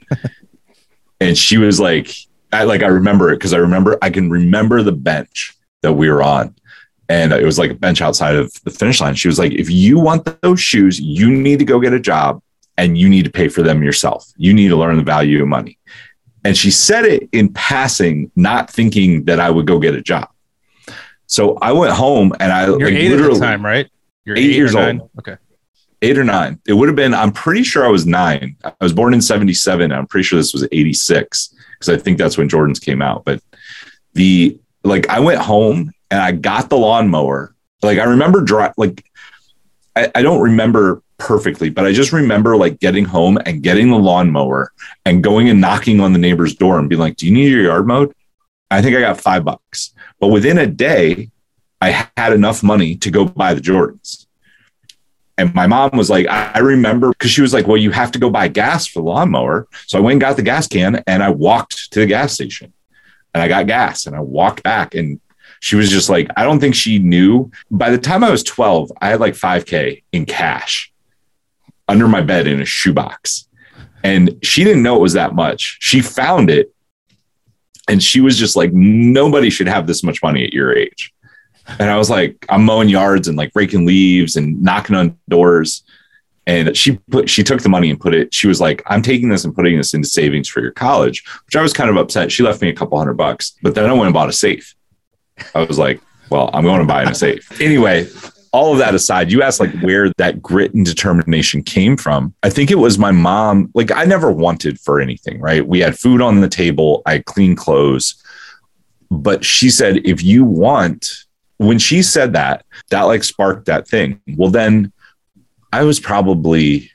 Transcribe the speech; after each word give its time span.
and 1.19 1.35
she 1.35 1.57
was 1.57 1.79
like, 1.79 2.15
I 2.53 2.65
like, 2.65 2.83
I 2.83 2.87
remember 2.87 3.31
it 3.31 3.37
because 3.37 3.53
I 3.53 3.57
remember, 3.57 3.97
I 4.03 4.11
can 4.11 4.29
remember 4.29 4.83
the 4.83 4.91
bench 4.91 5.57
that 5.81 5.93
we 5.93 6.11
were 6.11 6.21
on. 6.21 6.53
And 7.09 7.33
it 7.33 7.43
was 7.43 7.57
like 7.57 7.71
a 7.71 7.75
bench 7.75 8.03
outside 8.03 8.35
of 8.35 8.53
the 8.65 8.69
finish 8.69 9.01
line. 9.01 9.15
She 9.15 9.27
was 9.27 9.39
like, 9.39 9.53
if 9.53 9.67
you 9.67 9.99
want 9.99 10.41
those 10.43 10.59
shoes, 10.59 10.99
you 10.99 11.31
need 11.31 11.57
to 11.57 11.65
go 11.65 11.79
get 11.79 11.93
a 11.93 11.99
job 11.99 12.39
and 12.79 12.97
you 12.97 13.09
need 13.09 13.25
to 13.25 13.29
pay 13.29 13.49
for 13.49 13.61
them 13.61 13.83
yourself. 13.83 14.31
You 14.37 14.53
need 14.53 14.69
to 14.69 14.77
learn 14.77 14.95
the 14.95 15.03
value 15.03 15.41
of 15.41 15.49
money. 15.49 15.77
And 16.45 16.55
she 16.55 16.71
said 16.71 17.03
it 17.03 17.27
in 17.33 17.51
passing, 17.51 18.31
not 18.37 18.69
thinking 18.69 19.25
that 19.25 19.37
I 19.37 19.49
would 19.49 19.67
go 19.67 19.79
get 19.79 19.95
a 19.95 20.01
job. 20.01 20.29
So 21.27 21.57
I 21.61 21.73
went 21.73 21.91
home 21.91 22.31
and 22.39 22.53
I 22.53 22.67
You're 22.67 22.79
like, 22.79 22.93
eight 22.93 23.11
at 23.11 23.33
the 23.33 23.37
time, 23.37 23.63
right? 23.63 23.85
You're 24.23 24.37
eight, 24.37 24.45
eight 24.45 24.55
years 24.55 24.75
old. 24.75 25.09
Okay. 25.19 25.35
Eight 26.01 26.17
or 26.17 26.23
nine. 26.23 26.61
It 26.65 26.71
would 26.71 26.87
have 26.87 26.95
been, 26.95 27.13
I'm 27.13 27.33
pretty 27.33 27.63
sure 27.63 27.85
I 27.85 27.89
was 27.89 28.05
nine. 28.05 28.55
I 28.63 28.71
was 28.79 28.93
born 28.93 29.13
in 29.13 29.21
77. 29.21 29.91
I'm 29.91 30.07
pretty 30.07 30.23
sure 30.23 30.39
this 30.39 30.53
was 30.53 30.65
86 30.71 31.53
because 31.73 31.89
I 31.89 32.01
think 32.01 32.17
that's 32.17 32.37
when 32.37 32.47
Jordans 32.47 32.81
came 32.81 33.01
out. 33.01 33.25
But 33.25 33.43
the, 34.13 34.57
like, 34.85 35.09
I 35.09 35.19
went 35.19 35.41
home 35.41 35.91
and 36.09 36.21
I 36.21 36.31
got 36.31 36.69
the 36.69 36.77
lawnmower. 36.77 37.53
Like, 37.83 37.99
I 37.99 38.05
remember, 38.05 38.39
dry, 38.39 38.71
like, 38.77 39.03
I, 39.97 40.09
I 40.15 40.21
don't 40.21 40.41
remember 40.41 41.03
perfectly, 41.19 41.69
but 41.69 41.85
I 41.85 41.91
just 41.91 42.11
remember 42.11 42.57
like 42.57 42.79
getting 42.79 43.05
home 43.05 43.37
and 43.45 43.61
getting 43.61 43.91
the 43.91 43.99
lawnmower 43.99 44.71
and 45.05 45.23
going 45.23 45.49
and 45.49 45.61
knocking 45.61 45.99
on 45.99 46.13
the 46.13 46.19
neighbor's 46.19 46.55
door 46.55 46.79
and 46.79 46.89
being 46.89 46.99
like, 46.99 47.17
Do 47.17 47.27
you 47.27 47.33
need 47.33 47.51
your 47.51 47.63
yard 47.63 47.85
mowed? 47.85 48.13
I 48.71 48.81
think 48.81 48.95
I 48.95 49.01
got 49.01 49.21
five 49.21 49.43
bucks. 49.43 49.93
But 50.19 50.29
within 50.29 50.57
a 50.57 50.65
day, 50.65 51.29
I 51.81 52.09
had 52.17 52.33
enough 52.33 52.63
money 52.63 52.95
to 52.97 53.11
go 53.11 53.25
buy 53.25 53.53
the 53.53 53.61
Jordans. 53.61 54.25
And 55.37 55.53
my 55.53 55.67
mom 55.67 55.91
was 55.93 56.09
like, 56.09 56.27
I 56.27 56.59
remember 56.59 57.09
because 57.09 57.31
she 57.31 57.41
was 57.41 57.53
like, 57.53 57.67
Well, 57.67 57.77
you 57.77 57.91
have 57.91 58.11
to 58.13 58.19
go 58.19 58.29
buy 58.29 58.47
gas 58.47 58.87
for 58.87 58.99
the 58.99 59.09
lawnmower. 59.09 59.67
So 59.85 59.99
I 59.99 60.01
went 60.01 60.13
and 60.13 60.21
got 60.21 60.37
the 60.37 60.43
gas 60.43 60.67
can 60.67 61.03
and 61.05 61.21
I 61.21 61.29
walked 61.29 61.91
to 61.91 61.99
the 61.99 62.07
gas 62.07 62.33
station 62.33 62.73
and 63.33 63.43
I 63.43 63.47
got 63.47 63.67
gas 63.67 64.07
and 64.07 64.15
I 64.15 64.21
walked 64.21 64.63
back 64.63 64.95
and 64.95 65.19
she 65.61 65.75
was 65.75 65.89
just 65.89 66.09
like, 66.09 66.29
I 66.37 66.43
don't 66.43 66.59
think 66.59 66.75
she 66.75 66.99
knew. 66.99 67.51
By 67.69 67.89
the 67.89 67.97
time 67.97 68.23
I 68.23 68.31
was 68.31 68.43
12, 68.43 68.93
I 69.01 69.09
had 69.09 69.19
like 69.19 69.33
5K 69.33 70.03
in 70.13 70.25
cash 70.25 70.91
under 71.89 72.07
my 72.07 72.21
bed 72.21 72.47
in 72.47 72.61
a 72.61 72.65
shoebox. 72.65 73.47
And 74.03 74.37
she 74.41 74.63
didn't 74.63 74.83
know 74.83 74.95
it 74.95 75.01
was 75.01 75.13
that 75.13 75.35
much. 75.35 75.77
She 75.81 76.01
found 76.01 76.49
it 76.49 76.73
and 77.89 78.01
she 78.01 78.21
was 78.21 78.37
just 78.37 78.55
like, 78.55 78.71
nobody 78.71 79.49
should 79.49 79.67
have 79.67 79.87
this 79.87 80.03
much 80.03 80.21
money 80.23 80.45
at 80.45 80.53
your 80.53 80.73
age. 80.73 81.11
And 81.79 81.89
I 81.89 81.97
was 81.97 82.09
like, 82.09 82.45
I'm 82.47 82.63
mowing 82.63 82.87
yards 82.87 83.27
and 83.27 83.37
like 83.37 83.51
raking 83.55 83.85
leaves 83.85 84.35
and 84.35 84.61
knocking 84.61 84.95
on 84.95 85.17
doors. 85.27 85.83
And 86.47 86.75
she 86.75 86.97
put, 87.11 87.29
she 87.29 87.43
took 87.43 87.61
the 87.61 87.69
money 87.69 87.89
and 87.89 87.99
put 87.99 88.13
it, 88.13 88.33
she 88.33 88.47
was 88.47 88.61
like, 88.61 88.81
I'm 88.87 89.01
taking 89.01 89.29
this 89.29 89.43
and 89.43 89.53
putting 89.53 89.77
this 89.77 89.93
into 89.93 90.07
savings 90.07 90.47
for 90.47 90.61
your 90.61 90.71
college, 90.71 91.23
which 91.45 91.55
I 91.55 91.61
was 91.61 91.73
kind 91.73 91.89
of 91.89 91.97
upset. 91.97 92.31
She 92.31 92.43
left 92.43 92.61
me 92.61 92.69
a 92.69 92.73
couple 92.73 92.97
hundred 92.97 93.15
bucks, 93.15 93.57
but 93.61 93.75
then 93.75 93.89
I 93.89 93.93
went 93.93 94.05
and 94.05 94.13
bought 94.13 94.29
a 94.29 94.33
safe. 94.33 94.75
I 95.53 95.63
was 95.63 95.77
like, 95.77 96.01
well, 96.29 96.49
I'm 96.53 96.63
going 96.63 96.79
to 96.79 96.87
buy 96.87 97.03
a 97.03 97.13
safe. 97.13 97.61
Anyway, 97.61 98.07
all 98.51 98.73
of 98.73 98.79
that 98.79 98.95
aside, 98.95 99.31
you 99.31 99.41
asked 99.41 99.59
like 99.59 99.73
where 99.81 100.11
that 100.17 100.41
grit 100.41 100.73
and 100.73 100.85
determination 100.85 101.63
came 101.63 101.97
from. 101.97 102.33
I 102.43 102.49
think 102.49 102.71
it 102.71 102.75
was 102.75 102.97
my 102.97 103.11
mom. 103.11 103.71
Like 103.73 103.91
I 103.91 104.05
never 104.05 104.31
wanted 104.31 104.79
for 104.79 104.99
anything, 104.99 105.39
right? 105.39 105.65
We 105.65 105.79
had 105.79 105.97
food 105.97 106.21
on 106.21 106.41
the 106.41 106.49
table, 106.49 107.01
I 107.05 107.19
clean 107.19 107.55
clothes. 107.55 108.21
But 109.11 109.43
she 109.43 109.69
said, 109.69 110.05
if 110.05 110.23
you 110.23 110.43
want, 110.43 111.09
when 111.57 111.79
she 111.79 112.01
said 112.01 112.33
that, 112.33 112.65
that 112.89 113.03
like 113.03 113.23
sparked 113.23 113.65
that 113.65 113.87
thing. 113.87 114.21
Well, 114.35 114.51
then 114.51 114.91
I 115.73 115.83
was 115.83 115.99
probably 115.99 116.91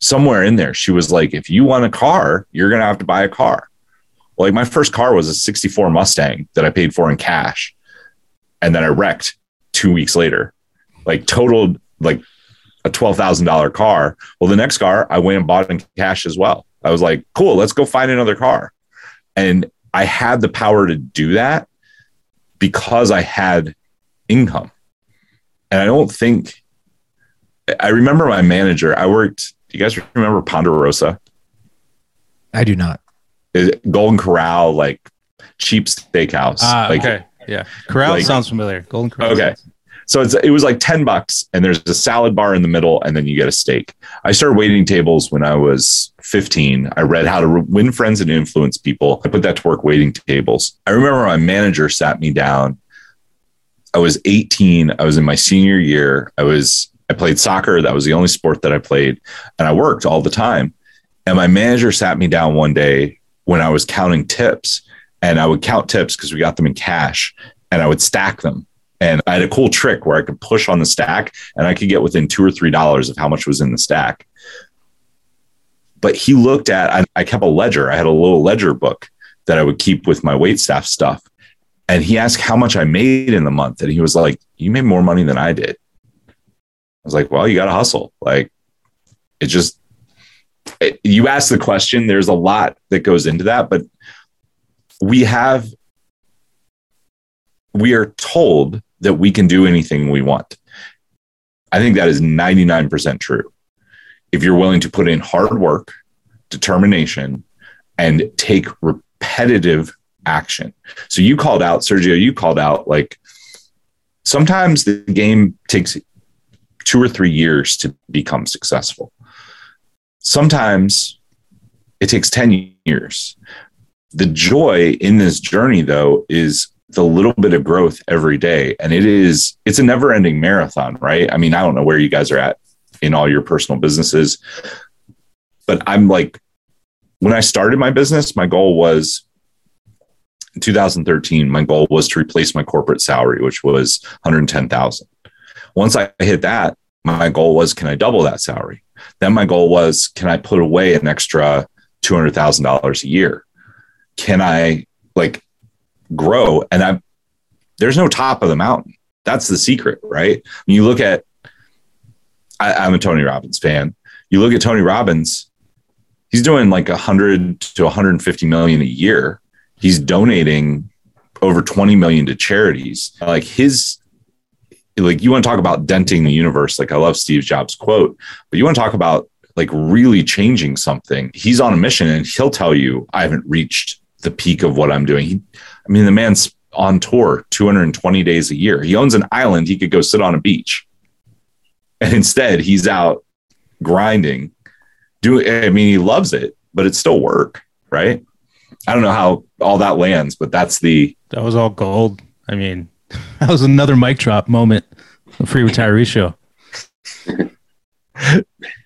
somewhere 0.00 0.42
in 0.42 0.56
there. 0.56 0.74
She 0.74 0.92
was 0.92 1.10
like, 1.10 1.34
if 1.34 1.50
you 1.50 1.64
want 1.64 1.84
a 1.84 1.90
car, 1.90 2.46
you're 2.52 2.70
going 2.70 2.80
to 2.80 2.86
have 2.86 2.98
to 2.98 3.04
buy 3.04 3.24
a 3.24 3.28
car. 3.28 3.68
Like 4.38 4.52
my 4.52 4.64
first 4.64 4.92
car 4.92 5.14
was 5.14 5.28
a 5.28 5.34
64 5.34 5.90
Mustang 5.90 6.48
that 6.54 6.64
I 6.64 6.70
paid 6.70 6.94
for 6.94 7.10
in 7.10 7.16
cash. 7.16 7.74
And 8.60 8.74
then 8.74 8.84
I 8.84 8.88
wrecked 8.88 9.36
two 9.76 9.92
weeks 9.92 10.16
later, 10.16 10.54
like 11.04 11.26
totaled 11.26 11.78
like 12.00 12.22
a 12.86 12.90
$12,000 12.90 13.72
car. 13.74 14.16
Well, 14.40 14.48
the 14.48 14.56
next 14.56 14.78
car 14.78 15.06
I 15.10 15.18
went 15.18 15.36
and 15.36 15.46
bought 15.46 15.70
in 15.70 15.82
cash 15.96 16.24
as 16.24 16.38
well. 16.38 16.64
I 16.82 16.90
was 16.90 17.02
like, 17.02 17.26
cool, 17.34 17.56
let's 17.56 17.74
go 17.74 17.84
find 17.84 18.10
another 18.10 18.34
car. 18.34 18.72
And 19.36 19.70
I 19.92 20.04
had 20.04 20.40
the 20.40 20.48
power 20.48 20.86
to 20.86 20.96
do 20.96 21.34
that 21.34 21.68
because 22.58 23.10
I 23.10 23.20
had 23.20 23.74
income. 24.28 24.70
And 25.70 25.82
I 25.82 25.84
don't 25.84 26.10
think, 26.10 26.62
I 27.78 27.88
remember 27.88 28.26
my 28.26 28.40
manager, 28.40 28.98
I 28.98 29.06
worked, 29.06 29.54
do 29.68 29.76
you 29.76 29.84
guys 29.84 29.98
remember 30.14 30.40
Ponderosa? 30.40 31.20
I 32.54 32.64
do 32.64 32.74
not. 32.76 33.00
Golden 33.90 34.16
Corral, 34.16 34.72
like 34.72 35.10
cheap 35.58 35.86
steakhouse. 35.86 36.60
Ah, 36.62 36.86
like, 36.88 37.00
okay. 37.00 37.24
Yeah. 37.48 37.64
Corral 37.88 38.12
like, 38.12 38.24
sounds 38.24 38.48
familiar. 38.48 38.82
Golden 38.82 39.10
Corral. 39.10 39.32
Okay. 39.32 39.54
So 40.06 40.20
it's 40.20 40.34
it 40.34 40.50
was 40.50 40.62
like 40.62 40.78
10 40.78 41.04
bucks 41.04 41.48
and 41.52 41.64
there's 41.64 41.82
a 41.84 41.94
salad 41.94 42.34
bar 42.34 42.54
in 42.54 42.62
the 42.62 42.68
middle 42.68 43.02
and 43.02 43.16
then 43.16 43.26
you 43.26 43.36
get 43.36 43.48
a 43.48 43.52
steak. 43.52 43.92
I 44.22 44.30
started 44.32 44.56
waiting 44.56 44.84
tables 44.84 45.32
when 45.32 45.44
I 45.44 45.56
was 45.56 46.12
15. 46.22 46.90
I 46.96 47.02
read 47.02 47.26
how 47.26 47.40
to 47.40 47.64
win 47.68 47.90
friends 47.90 48.20
and 48.20 48.30
influence 48.30 48.78
people. 48.78 49.20
I 49.24 49.28
put 49.28 49.42
that 49.42 49.56
to 49.56 49.68
work 49.68 49.82
waiting 49.82 50.12
tables. 50.12 50.78
I 50.86 50.92
remember 50.92 51.26
my 51.26 51.36
manager 51.36 51.88
sat 51.88 52.20
me 52.20 52.30
down. 52.30 52.78
I 53.94 53.98
was 53.98 54.20
18. 54.24 54.92
I 54.96 55.04
was 55.04 55.16
in 55.16 55.24
my 55.24 55.34
senior 55.34 55.78
year. 55.78 56.32
I 56.38 56.44
was 56.44 56.88
I 57.10 57.14
played 57.14 57.38
soccer. 57.38 57.82
That 57.82 57.94
was 57.94 58.04
the 58.04 58.12
only 58.12 58.28
sport 58.28 58.62
that 58.62 58.72
I 58.72 58.78
played 58.78 59.20
and 59.58 59.66
I 59.66 59.72
worked 59.72 60.06
all 60.06 60.22
the 60.22 60.30
time. 60.30 60.72
And 61.26 61.34
my 61.34 61.48
manager 61.48 61.90
sat 61.90 62.16
me 62.16 62.28
down 62.28 62.54
one 62.54 62.74
day 62.74 63.18
when 63.44 63.60
I 63.60 63.70
was 63.70 63.84
counting 63.84 64.28
tips 64.28 64.82
and 65.20 65.40
I 65.40 65.46
would 65.46 65.62
count 65.62 65.90
tips 65.90 66.14
because 66.14 66.32
we 66.32 66.38
got 66.38 66.56
them 66.56 66.66
in 66.66 66.74
cash 66.74 67.34
and 67.72 67.82
I 67.82 67.88
would 67.88 68.00
stack 68.00 68.42
them 68.42 68.68
and 69.00 69.20
I 69.26 69.34
had 69.34 69.42
a 69.42 69.48
cool 69.48 69.68
trick 69.68 70.06
where 70.06 70.16
I 70.16 70.22
could 70.22 70.40
push 70.40 70.68
on 70.68 70.78
the 70.78 70.86
stack 70.86 71.34
and 71.56 71.66
I 71.66 71.74
could 71.74 71.88
get 71.88 72.02
within 72.02 72.28
two 72.28 72.44
or 72.44 72.50
three 72.50 72.70
dollars 72.70 73.10
of 73.10 73.16
how 73.16 73.28
much 73.28 73.46
was 73.46 73.60
in 73.60 73.72
the 73.72 73.78
stack. 73.78 74.26
But 76.00 76.16
he 76.16 76.34
looked 76.34 76.68
at, 76.68 76.90
I, 76.90 77.04
I 77.14 77.24
kept 77.24 77.42
a 77.42 77.48
ledger. 77.48 77.90
I 77.90 77.96
had 77.96 78.06
a 78.06 78.10
little 78.10 78.42
ledger 78.42 78.74
book 78.74 79.08
that 79.46 79.58
I 79.58 79.62
would 79.62 79.78
keep 79.78 80.06
with 80.06 80.24
my 80.24 80.34
wait 80.34 80.60
staff 80.60 80.86
stuff. 80.86 81.22
And 81.88 82.02
he 82.02 82.18
asked 82.18 82.40
how 82.40 82.56
much 82.56 82.76
I 82.76 82.84
made 82.84 83.32
in 83.32 83.44
the 83.44 83.50
month. 83.50 83.80
And 83.82 83.92
he 83.92 84.00
was 84.00 84.14
like, 84.14 84.40
You 84.56 84.70
made 84.70 84.84
more 84.84 85.02
money 85.02 85.22
than 85.22 85.38
I 85.38 85.52
did. 85.52 85.76
I 86.28 86.32
was 87.04 87.14
like, 87.14 87.30
Well, 87.30 87.46
you 87.46 87.54
got 87.54 87.66
to 87.66 87.72
hustle. 87.72 88.12
Like, 88.20 88.52
it 89.40 89.46
just, 89.46 89.78
it, 90.80 91.00
you 91.04 91.28
ask 91.28 91.48
the 91.48 91.58
question, 91.58 92.06
there's 92.06 92.28
a 92.28 92.34
lot 92.34 92.76
that 92.88 93.00
goes 93.00 93.26
into 93.26 93.44
that. 93.44 93.70
But 93.70 93.82
we 95.00 95.20
have, 95.20 95.68
we 97.72 97.94
are 97.94 98.06
told 98.16 98.82
that 99.06 99.14
we 99.14 99.30
can 99.30 99.46
do 99.46 99.66
anything 99.66 100.10
we 100.10 100.20
want. 100.20 100.56
I 101.70 101.78
think 101.78 101.94
that 101.96 102.08
is 102.08 102.20
99% 102.20 103.20
true. 103.20 103.52
If 104.32 104.42
you're 104.42 104.56
willing 104.56 104.80
to 104.80 104.90
put 104.90 105.08
in 105.08 105.20
hard 105.20 105.58
work, 105.58 105.92
determination, 106.50 107.44
and 107.98 108.30
take 108.36 108.66
repetitive 108.82 109.96
action. 110.26 110.74
So 111.08 111.22
you 111.22 111.36
called 111.36 111.62
out, 111.62 111.80
Sergio, 111.80 112.20
you 112.20 112.32
called 112.32 112.58
out 112.58 112.88
like 112.88 113.18
sometimes 114.24 114.84
the 114.84 114.98
game 115.12 115.56
takes 115.68 115.96
two 116.84 117.00
or 117.00 117.08
three 117.08 117.30
years 117.30 117.76
to 117.78 117.94
become 118.10 118.44
successful. 118.44 119.12
Sometimes 120.18 121.20
it 122.00 122.08
takes 122.08 122.28
10 122.28 122.74
years. 122.84 123.36
The 124.12 124.26
joy 124.26 124.92
in 125.00 125.18
this 125.18 125.38
journey, 125.38 125.82
though, 125.82 126.26
is 126.28 126.68
the 126.96 127.04
little 127.04 127.34
bit 127.34 127.54
of 127.54 127.62
growth 127.62 128.00
every 128.08 128.38
day. 128.38 128.74
And 128.80 128.92
it 128.92 129.04
is, 129.04 129.56
it's 129.66 129.78
a 129.78 129.82
never 129.82 130.12
ending 130.12 130.40
marathon, 130.40 130.96
right? 130.96 131.30
I 131.32 131.36
mean, 131.36 131.54
I 131.54 131.60
don't 131.60 131.74
know 131.74 131.84
where 131.84 131.98
you 131.98 132.08
guys 132.08 132.30
are 132.32 132.38
at 132.38 132.58
in 133.02 133.14
all 133.14 133.30
your 133.30 133.42
personal 133.42 133.78
businesses, 133.78 134.38
but 135.66 135.82
I'm 135.86 136.08
like, 136.08 136.40
when 137.20 137.34
I 137.34 137.40
started 137.40 137.78
my 137.78 137.90
business, 137.90 138.34
my 138.34 138.46
goal 138.46 138.76
was 138.76 139.24
in 140.54 140.62
2013, 140.62 141.50
my 141.50 141.64
goal 141.64 141.86
was 141.90 142.08
to 142.08 142.18
replace 142.18 142.54
my 142.54 142.62
corporate 142.62 143.02
salary, 143.02 143.42
which 143.42 143.62
was 143.62 144.02
110,000. 144.22 145.06
Once 145.74 145.96
I 145.96 146.10
hit 146.18 146.40
that, 146.40 146.78
my 147.04 147.28
goal 147.28 147.54
was, 147.54 147.74
can 147.74 147.88
I 147.88 147.94
double 147.94 148.22
that 148.22 148.40
salary? 148.40 148.82
Then 149.20 149.34
my 149.34 149.44
goal 149.44 149.68
was, 149.68 150.08
can 150.08 150.28
I 150.28 150.38
put 150.38 150.60
away 150.60 150.94
an 150.94 151.06
extra 151.06 151.68
$200,000 152.02 153.04
a 153.04 153.08
year? 153.08 153.44
Can 154.16 154.40
I 154.40 154.86
like 155.14 155.42
grow? 156.14 156.64
And 156.70 156.82
I, 156.82 157.00
there's 157.78 157.96
no 157.96 158.08
top 158.08 158.42
of 158.42 158.48
the 158.48 158.56
mountain. 158.56 158.94
That's 159.24 159.48
the 159.48 159.58
secret, 159.58 159.98
right? 160.02 160.42
When 160.66 160.74
you 160.74 160.84
look 160.84 161.00
at, 161.00 161.24
I, 162.60 162.72
I'm 162.74 162.94
a 162.94 162.98
Tony 162.98 163.22
Robbins 163.22 163.58
fan. 163.58 163.94
You 164.30 164.40
look 164.40 164.52
at 164.52 164.60
Tony 164.60 164.80
Robbins, 164.80 165.50
he's 166.30 166.42
doing 166.42 166.70
like 166.70 166.88
100 166.88 167.60
to 167.60 167.84
150 167.84 168.46
million 168.46 168.80
a 168.80 168.84
year. 168.84 169.40
He's 169.78 169.98
donating 169.98 170.90
over 171.42 171.62
20 171.62 171.96
million 171.96 172.26
to 172.26 172.34
charities. 172.34 173.16
Like 173.20 173.44
his 173.44 173.98
like 174.98 175.22
you 175.22 175.30
want 175.30 175.44
to 175.44 175.48
talk 175.48 175.58
about 175.58 175.84
denting 175.84 176.24
the 176.24 176.32
universe 176.32 176.78
like 176.78 176.90
I 176.90 176.96
love 176.96 177.16
Steve 177.16 177.42
Jobs 177.42 177.74
quote, 177.74 178.16
but 178.50 178.56
you 178.56 178.64
want 178.64 178.74
to 178.74 178.80
talk 178.80 178.94
about 178.94 179.28
like 179.54 179.68
really 179.72 180.22
changing 180.22 180.76
something. 180.76 181.30
He's 181.34 181.60
on 181.60 181.72
a 181.72 181.76
mission 181.76 182.08
and 182.08 182.26
he'll 182.26 182.50
tell 182.50 182.74
you 182.74 183.06
I 183.12 183.22
haven't 183.22 183.44
reached 183.46 184.00
the 184.22 184.30
peak 184.30 184.62
of 184.62 184.76
what 184.76 184.90
I'm 184.90 185.04
doing. 185.04 185.26
He, 185.26 185.40
I 185.88 185.92
mean, 185.92 186.04
the 186.04 186.10
man's 186.10 186.54
on 186.72 187.00
tour 187.00 187.46
220 187.50 188.22
days 188.22 188.50
a 188.50 188.56
year. 188.56 188.82
He 188.82 188.96
owns 188.96 189.14
an 189.14 189.24
island 189.32 189.68
he 189.68 189.78
could 189.78 189.90
go 189.90 190.00
sit 190.00 190.20
on 190.20 190.34
a 190.34 190.40
beach. 190.40 190.86
And 192.00 192.12
instead, 192.12 192.60
he's 192.60 192.86
out 192.86 193.24
grinding 193.82 194.52
do 195.26 195.64
I 195.64 195.70
mean 195.70 195.88
he 195.88 195.98
loves 195.98 196.32
it, 196.32 196.56
but 196.72 196.86
it's 196.86 196.98
still 196.98 197.20
work, 197.20 197.62
right? 197.90 198.24
I 198.86 198.92
don't 198.92 199.02
know 199.02 199.12
how 199.12 199.44
all 199.60 199.78
that 199.78 199.98
lands, 199.98 200.36
but 200.36 200.52
that's 200.52 200.78
the 200.78 201.16
that 201.30 201.42
was 201.42 201.56
all 201.56 201.70
gold. 201.70 202.22
I 202.48 202.54
mean, 202.54 202.88
that 203.40 203.50
was 203.50 203.62
another 203.62 203.96
mic 203.96 204.18
drop 204.18 204.48
moment, 204.48 204.84
a 205.40 205.46
free 205.46 205.62
retiree 205.62 206.06
show. 206.06 206.34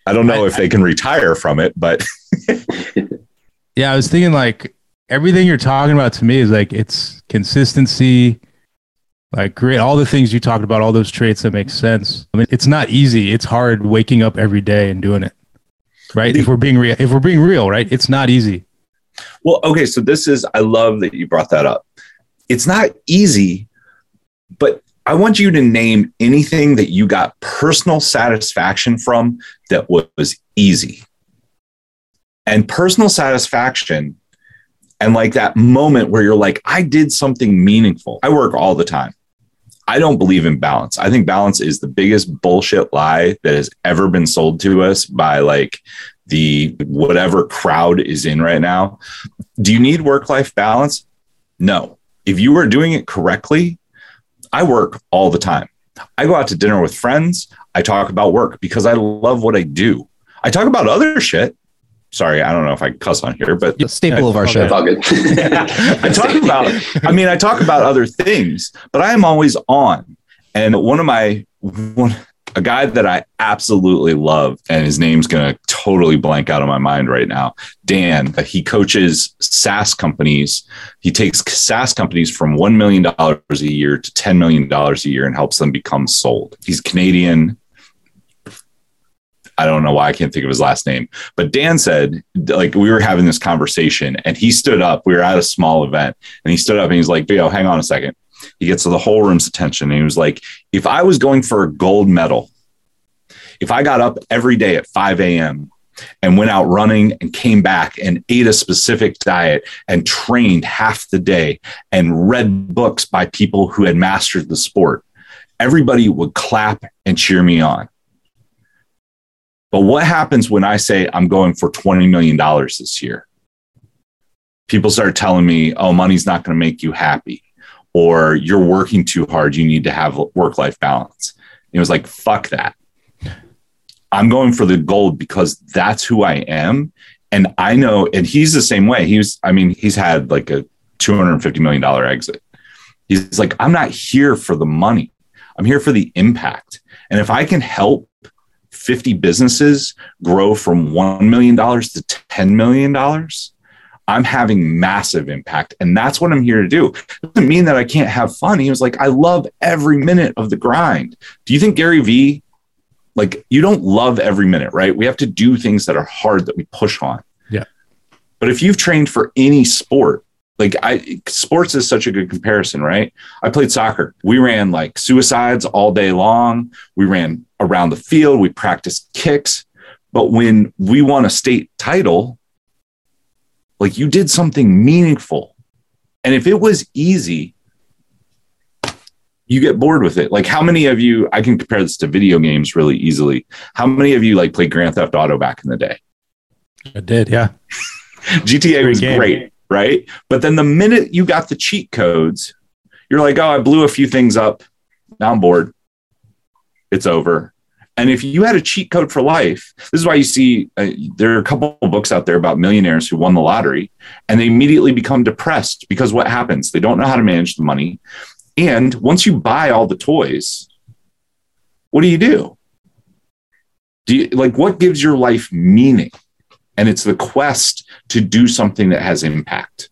I 0.07 0.13
don't 0.13 0.27
know 0.27 0.45
I, 0.45 0.49
if 0.49 0.57
they 0.57 0.69
can 0.69 0.83
retire 0.83 1.35
from 1.35 1.61
it, 1.61 1.73
but 1.77 2.05
yeah, 3.77 3.93
I 3.93 3.97
was 3.97 4.09
thinking 4.09 4.33
like 4.33 4.75
everything 5.11 5.47
you're 5.47 5.57
talking 5.59 5.95
about 5.95 6.13
to 6.15 6.25
me 6.25 6.39
is 6.39 6.51
like 6.51 6.73
it's 6.73 7.23
consistency, 7.29 8.41
like 9.33 9.55
great, 9.55 9.79
all 9.79 9.97
the 9.97 10.07
things 10.07 10.33
you 10.33 10.41
talked 10.41 10.65
about, 10.65 10.81
all 10.81 10.93
those 10.93 11.11
traits 11.11 11.43
that 11.43 11.53
make 11.53 11.69
sense. 11.69 12.27
I 12.33 12.39
mean, 12.39 12.47
it's 12.51 12.67
not 12.67 12.89
easy. 12.89 13.33
It's 13.33 13.45
hard 13.45 13.85
waking 13.85 14.23
up 14.23 14.39
every 14.39 14.61
day 14.61 14.91
and 14.91 15.03
doing 15.03 15.23
it 15.23 15.35
right? 16.15 16.35
The, 16.35 16.41
if 16.41 16.49
we're 16.49 16.57
being 16.57 16.79
real, 16.79 16.97
if 16.99 17.13
we're 17.13 17.21
being 17.21 17.41
real, 17.41 17.69
right? 17.69 17.91
It's 17.91 18.09
not 18.09 18.31
easy. 18.31 18.65
Well, 19.43 19.61
okay, 19.65 19.87
so 19.87 20.01
this 20.01 20.29
is 20.29 20.47
I 20.55 20.61
love 20.61 21.01
that 21.01 21.15
you 21.15 21.27
brought 21.27 21.51
that 21.51 21.67
up. 21.67 21.87
It's 22.49 22.67
not 22.67 22.91
easy, 23.07 23.69
but 24.59 24.83
I 25.07 25.15
want 25.15 25.39
you 25.39 25.51
to 25.51 25.63
name 25.63 26.13
anything 26.21 26.77
that 26.77 26.91
you 26.91 27.07
got 27.07 27.39
personal 27.41 28.01
satisfaction 28.01 28.99
from 28.99 29.39
that 29.71 29.89
was 29.89 30.39
easy. 30.57 31.03
And 32.47 32.69
personal 32.69 33.09
satisfaction 33.09 34.19
and 35.01 35.15
like 35.15 35.33
that 35.33 35.57
moment 35.57 36.11
where 36.11 36.23
you're 36.23 36.35
like, 36.37 36.61
I 36.65 36.83
did 36.83 37.11
something 37.11 37.65
meaningful. 37.65 38.21
I 38.23 38.29
work 38.29 38.55
all 38.55 38.75
the 38.75 38.85
time. 38.85 39.15
I 39.89 39.99
don't 39.99 40.19
believe 40.19 40.47
in 40.47 40.61
balance. 40.61 40.99
I 40.99 41.11
think 41.11 41.27
balance 41.27 41.61
is 41.61 41.81
the 41.81 41.89
biggest 41.89 42.41
bullshit 42.43 42.93
lie 42.93 43.37
that 43.43 43.55
has 43.55 43.71
ever 43.85 44.09
been 44.09 44.27
sold 44.27 44.61
to 44.61 44.83
us 44.83 45.05
by 45.05 45.41
like 45.41 45.81
the 46.27 46.77
whatever 46.85 47.45
crowd 47.45 47.99
is 48.01 48.25
in 48.25 48.41
right 48.41 48.61
now. 48.61 49.01
Do 49.61 49.73
you 49.73 49.81
need 49.81 50.03
work 50.03 50.29
life 50.29 50.55
balance? 50.55 51.07
No. 51.59 51.99
If 52.25 52.39
you 52.39 52.57
are 52.59 52.69
doing 52.69 52.93
it 52.93 53.09
correctly, 53.09 53.79
I 54.53 54.63
work 54.63 55.01
all 55.11 55.31
the 55.31 55.39
time. 55.39 55.69
I 56.17 56.27
go 56.27 56.37
out 56.37 56.49
to 56.49 56.57
dinner 56.57 56.81
with 56.81 56.95
friends. 56.95 57.49
I 57.75 57.83
talk 57.83 58.11
about 58.11 58.33
work 58.33 58.61
because 58.61 58.87
I 58.87 58.93
love 58.93 59.43
what 59.43 59.57
I 59.57 59.63
do. 59.63 60.09
I 60.43 60.51
talk 60.51 60.67
about 60.67 60.87
other 60.87 61.21
shit 61.21 61.57
sorry, 62.11 62.43
I 62.43 62.53
don't 62.53 62.65
know 62.65 62.73
if 62.73 62.83
I 62.83 62.91
cuss 62.91 63.23
on 63.23 63.35
here, 63.37 63.57
but 63.57 63.79
the 63.79 63.89
staple 63.89 64.29
of 64.29 64.37
our 64.37 64.47
show. 64.47 64.65
It's 64.65 64.73
all 64.73 64.85
good. 64.85 64.99
I 66.05 66.09
talk 66.09 66.35
about, 66.43 66.73
I 67.05 67.13
mean, 67.13 67.29
I 67.29 67.37
talk 67.37 67.61
about 67.61 67.83
other 67.83 68.07
things, 68.07 68.73
but 68.93 69.03
I 69.03 69.13
am 69.13 69.25
always 69.25 69.57
on. 69.69 70.17
And 70.55 70.81
one 70.83 70.99
of 70.99 71.07
my, 71.07 71.47
one, 71.61 72.17
a 72.57 72.61
guy 72.61 72.87
that 72.87 73.07
I 73.07 73.25
absolutely 73.39 74.15
love, 74.15 74.59
and 74.69 74.85
his 74.85 74.99
name's 74.99 75.27
going 75.27 75.55
to 75.55 75.61
totally 75.67 76.17
blank 76.17 76.51
out 76.51 76.63
of 76.63 76.69
my 76.69 76.79
mind 76.79 77.09
right 77.09 77.29
now. 77.29 77.55
Dan, 77.85 78.35
he 78.45 78.63
coaches 78.63 79.35
SaaS 79.41 79.95
companies. 79.95 80.65
He 81.01 81.13
takes 81.13 81.41
SaaS 81.41 81.95
companies 81.95 82.35
from 82.35 82.57
$1 82.57 82.75
million 82.75 83.07
a 83.07 83.55
year 83.55 83.99
to 83.99 84.11
$10 84.11 84.37
million 84.37 84.73
a 84.73 84.95
year 85.09 85.27
and 85.27 85.35
helps 85.35 85.59
them 85.59 85.71
become 85.71 86.07
sold. 86.07 86.57
He's 86.65 86.81
Canadian. 86.81 87.57
I 89.61 89.67
don't 89.67 89.83
know 89.83 89.93
why 89.93 90.09
I 90.09 90.13
can't 90.15 90.33
think 90.33 90.45
of 90.45 90.49
his 90.49 90.61
last 90.61 90.87
name, 90.87 91.07
but 91.37 91.53
Dan 91.53 91.77
said, 91.79 92.23
like, 92.35 92.75
we 92.75 92.91
were 92.91 92.99
having 92.99 93.27
this 93.27 93.39
conversation 93.39 94.17
and 94.25 94.35
he 94.35 94.51
stood 94.51 94.81
up. 94.81 95.03
We 95.05 95.15
were 95.15 95.23
at 95.23 95.39
a 95.39 95.43
small 95.43 95.85
event 95.85 96.17
and 96.45 96.51
he 96.51 96.57
stood 96.57 96.79
up 96.79 96.87
and 96.87 96.95
he's 96.95 97.11
like, 97.11 97.29
yo, 97.29 97.51
hang 97.51 97.67
on 97.67 97.79
a 97.79 97.83
second. 97.83 98.17
He 98.59 98.67
gets 98.67 98.85
the 98.85 98.97
whole 98.97 99.23
room's 99.23 99.47
attention 99.47 99.91
and 99.91 99.99
he 99.99 100.03
was 100.03 100.17
like, 100.17 100.41
if 100.73 100.87
I 100.87 101.03
was 101.03 101.19
going 101.19 101.43
for 101.43 101.63
a 101.63 101.71
gold 101.71 102.09
medal, 102.09 102.51
if 103.61 103.71
I 103.71 103.83
got 103.83 104.01
up 104.01 104.17
every 104.31 104.57
day 104.57 104.77
at 104.77 104.87
5 104.87 105.21
a.m. 105.21 105.71
and 106.23 106.39
went 106.39 106.51
out 106.51 106.65
running 106.65 107.13
and 107.21 107.35
came 107.35 107.61
back 107.61 107.99
and 108.03 108.25
ate 108.31 108.47
a 108.47 108.55
specific 108.55 109.19
diet 109.19 109.69
and 109.89 110.07
trained 110.07 110.65
half 110.65 111.07
the 111.11 111.19
day 111.19 111.61
and 111.93 112.31
read 112.31 112.75
books 112.75 113.05
by 113.05 113.27
people 113.27 113.69
who 113.69 113.85
had 113.85 113.97
mastered 113.97 114.49
the 114.49 114.57
sport, 114.57 115.05
everybody 115.59 116.09
would 116.09 116.33
clap 116.33 116.83
and 117.05 117.19
cheer 117.19 117.43
me 117.43 117.61
on. 117.61 117.91
But 119.71 119.81
what 119.81 120.05
happens 120.05 120.51
when 120.51 120.65
I 120.65 120.77
say 120.77 121.09
I'm 121.13 121.29
going 121.29 121.55
for 121.55 121.71
$20 121.71 122.11
million 122.11 122.37
this 122.37 123.03
year? 123.03 123.27
People 124.67 124.91
start 124.91 125.17
telling 125.17 125.47
me, 125.47 125.75
oh, 125.75 125.93
money's 125.93 126.27
not 126.27 126.45
going 126.45 126.57
to 126.57 126.59
make 126.59 126.83
you 126.83 126.93
happy, 126.93 127.43
or 127.93 128.35
you're 128.35 128.65
working 128.65 129.05
too 129.05 129.27
hard. 129.27 129.57
You 129.57 129.67
need 129.67 129.85
to 129.85 129.93
have 129.93 130.19
work 130.35 130.59
life 130.59 130.79
balance. 130.81 131.35
And 131.37 131.79
it 131.79 131.81
was 131.81 131.91
like, 131.91 132.07
fuck 132.07 132.49
that. 132.49 132.75
I'm 134.13 134.29
going 134.29 134.53
for 134.53 134.67
the 134.67 134.77
gold 134.77 135.19
because 135.19 135.57
that's 135.57 136.03
who 136.05 136.23
I 136.25 136.35
am. 136.35 136.93
And 137.33 137.55
I 137.59 137.77
know, 137.77 138.09
and 138.13 138.27
he's 138.27 138.53
the 138.53 138.63
same 138.63 138.89
way. 138.89 139.07
He 139.07 139.19
was, 139.19 139.39
I 139.45 139.53
mean, 139.53 139.71
he's 139.71 139.95
had 139.95 140.33
like 140.33 140.51
a 140.51 140.65
$250 140.99 141.61
million 141.61 141.85
exit. 141.85 142.43
He's 143.09 143.39
like, 143.39 143.55
I'm 143.61 143.73
not 143.73 143.91
here 143.91 144.35
for 144.35 144.57
the 144.57 144.67
money. 144.67 145.13
I'm 145.57 145.65
here 145.65 145.81
for 145.81 145.93
the 145.93 146.11
impact. 146.17 146.81
And 147.09 147.21
if 147.21 147.31
I 147.31 147.45
can 147.45 147.61
help 147.61 148.09
50 148.71 149.15
businesses 149.15 149.95
grow 150.23 150.55
from 150.55 150.93
$1 150.93 151.23
million 151.23 151.57
to 151.57 151.63
$10 151.63 152.51
million, 152.51 152.97
I'm 154.09 154.25
having 154.25 154.79
massive 154.79 155.29
impact. 155.29 155.75
And 155.81 155.97
that's 155.97 156.21
what 156.21 156.33
I'm 156.33 156.43
here 156.43 156.63
to 156.63 156.69
do. 156.69 156.87
It 156.89 157.35
doesn't 157.35 157.49
mean 157.49 157.65
that 157.67 157.77
I 157.77 157.85
can't 157.85 158.09
have 158.09 158.37
fun. 158.37 158.59
He 158.59 158.71
was 158.71 158.81
like, 158.81 158.99
I 158.99 159.07
love 159.07 159.47
every 159.61 159.99
minute 159.99 160.35
of 160.37 160.51
the 160.51 160.57
grind. 160.57 161.17
Do 161.45 161.55
you 161.55 161.61
think 161.61 161.77
Gary 161.77 162.01
Vee 162.01 162.43
like 163.15 163.45
you 163.51 163.61
don't 163.61 163.83
love 163.83 164.19
every 164.19 164.47
minute, 164.47 164.73
right? 164.73 164.97
We 164.97 165.07
have 165.07 165.17
to 165.19 165.27
do 165.27 165.57
things 165.57 165.87
that 165.87 165.97
are 165.97 166.05
hard 166.05 166.47
that 166.47 166.57
we 166.57 166.65
push 166.67 167.03
on. 167.03 167.23
Yeah. 167.51 167.65
But 168.39 168.49
if 168.49 168.63
you've 168.63 168.77
trained 168.77 169.09
for 169.09 169.33
any 169.37 169.65
sport, 169.65 170.25
like 170.61 170.77
I 170.83 171.23
sports 171.27 171.75
is 171.75 171.89
such 171.89 172.07
a 172.07 172.13
good 172.13 172.29
comparison, 172.29 172.83
right? 172.83 173.13
I 173.43 173.49
played 173.49 173.73
soccer. 173.73 174.15
We 174.23 174.39
ran 174.39 174.71
like 174.71 174.99
suicides 174.99 175.65
all 175.65 175.91
day 175.91 176.13
long. 176.13 176.73
We 176.95 177.07
ran 177.07 177.47
around 177.59 177.91
the 177.91 177.97
field, 177.97 178.39
we 178.39 178.51
practiced 178.51 179.11
kicks. 179.15 179.65
But 180.13 180.31
when 180.31 180.73
we 180.77 181.03
won 181.03 181.25
a 181.25 181.31
state 181.31 181.71
title, 181.79 182.39
like 183.79 183.97
you 183.97 184.09
did 184.09 184.31
something 184.31 184.85
meaningful. 184.85 185.57
And 186.25 186.35
if 186.35 186.47
it 186.47 186.61
was 186.61 186.89
easy, 186.93 187.55
you 189.47 189.61
get 189.61 189.79
bored 189.79 190.03
with 190.03 190.19
it. 190.19 190.31
Like 190.31 190.47
how 190.47 190.61
many 190.61 190.87
of 190.87 191.01
you 191.01 191.27
I 191.33 191.41
can 191.41 191.57
compare 191.57 191.83
this 191.83 191.97
to 191.99 192.07
video 192.07 192.39
games 192.39 192.77
really 192.77 192.97
easily. 192.99 193.47
How 193.75 193.87
many 193.87 194.13
of 194.13 194.23
you 194.23 194.37
like 194.37 194.53
played 194.53 194.71
Grand 194.71 194.95
Theft 194.95 195.15
Auto 195.15 195.39
back 195.39 195.65
in 195.65 195.71
the 195.71 195.79
day? 195.79 195.99
I 196.95 197.01
did, 197.01 197.31
yeah. 197.31 197.49
GTA 198.21 198.87
was 198.87 199.01
great, 199.01 199.53
right? 199.71 200.07
But 200.29 200.43
then 200.43 200.57
the 200.57 200.65
minute 200.65 201.15
you 201.15 201.25
got 201.25 201.49
the 201.49 201.57
cheat 201.57 201.91
codes, 201.93 202.55
you're 203.09 203.21
like, 203.21 203.39
oh, 203.39 203.49
I 203.49 203.59
blew 203.59 203.85
a 203.85 203.89
few 203.89 204.07
things 204.07 204.37
up. 204.37 204.63
Now 205.19 205.33
I'm 205.33 205.41
bored. 205.41 205.73
It's 206.91 207.07
over. 207.07 207.55
And 207.97 208.09
if 208.09 208.25
you 208.25 208.45
had 208.45 208.57
a 208.57 208.61
cheat 208.61 208.91
code 208.91 209.13
for 209.13 209.21
life, 209.21 209.75
this 209.77 210.01
is 210.01 210.07
why 210.07 210.15
you 210.15 210.25
see 210.25 210.71
uh, 210.77 210.91
there 211.17 211.35
are 211.35 211.39
a 211.39 211.45
couple 211.45 211.77
books 211.83 212.13
out 212.13 212.25
there 212.25 212.37
about 212.37 212.59
millionaires 212.59 213.09
who 213.09 213.17
won 213.17 213.35
the 213.35 213.41
lottery 213.41 213.91
and 214.29 214.41
they 214.41 214.47
immediately 214.47 214.93
become 214.93 215.23
depressed 215.23 215.87
because 215.89 216.13
what 216.13 216.27
happens? 216.27 216.71
They 216.71 216.81
don't 216.81 216.99
know 216.99 217.07
how 217.07 217.17
to 217.17 217.23
manage 217.23 217.57
the 217.57 217.65
money. 217.65 218.01
And 218.57 218.95
once 218.95 219.27
you 219.27 219.39
buy 219.39 219.71
all 219.71 219.87
the 219.87 219.97
toys, 219.97 220.69
what 221.91 222.03
do 222.03 222.09
you 222.09 222.19
do? 222.19 222.57
Do 224.07 224.17
you 224.17 224.29
like 224.29 224.57
what 224.57 224.81
gives 224.81 225.03
your 225.03 225.17
life 225.17 225.53
meaning? 225.53 226.11
And 226.81 226.89
it's 226.89 227.05
the 227.05 227.15
quest 227.15 227.87
to 228.09 228.23
do 228.23 228.49
something 228.49 228.89
that 228.89 229.03
has 229.03 229.23
impact. 229.23 229.91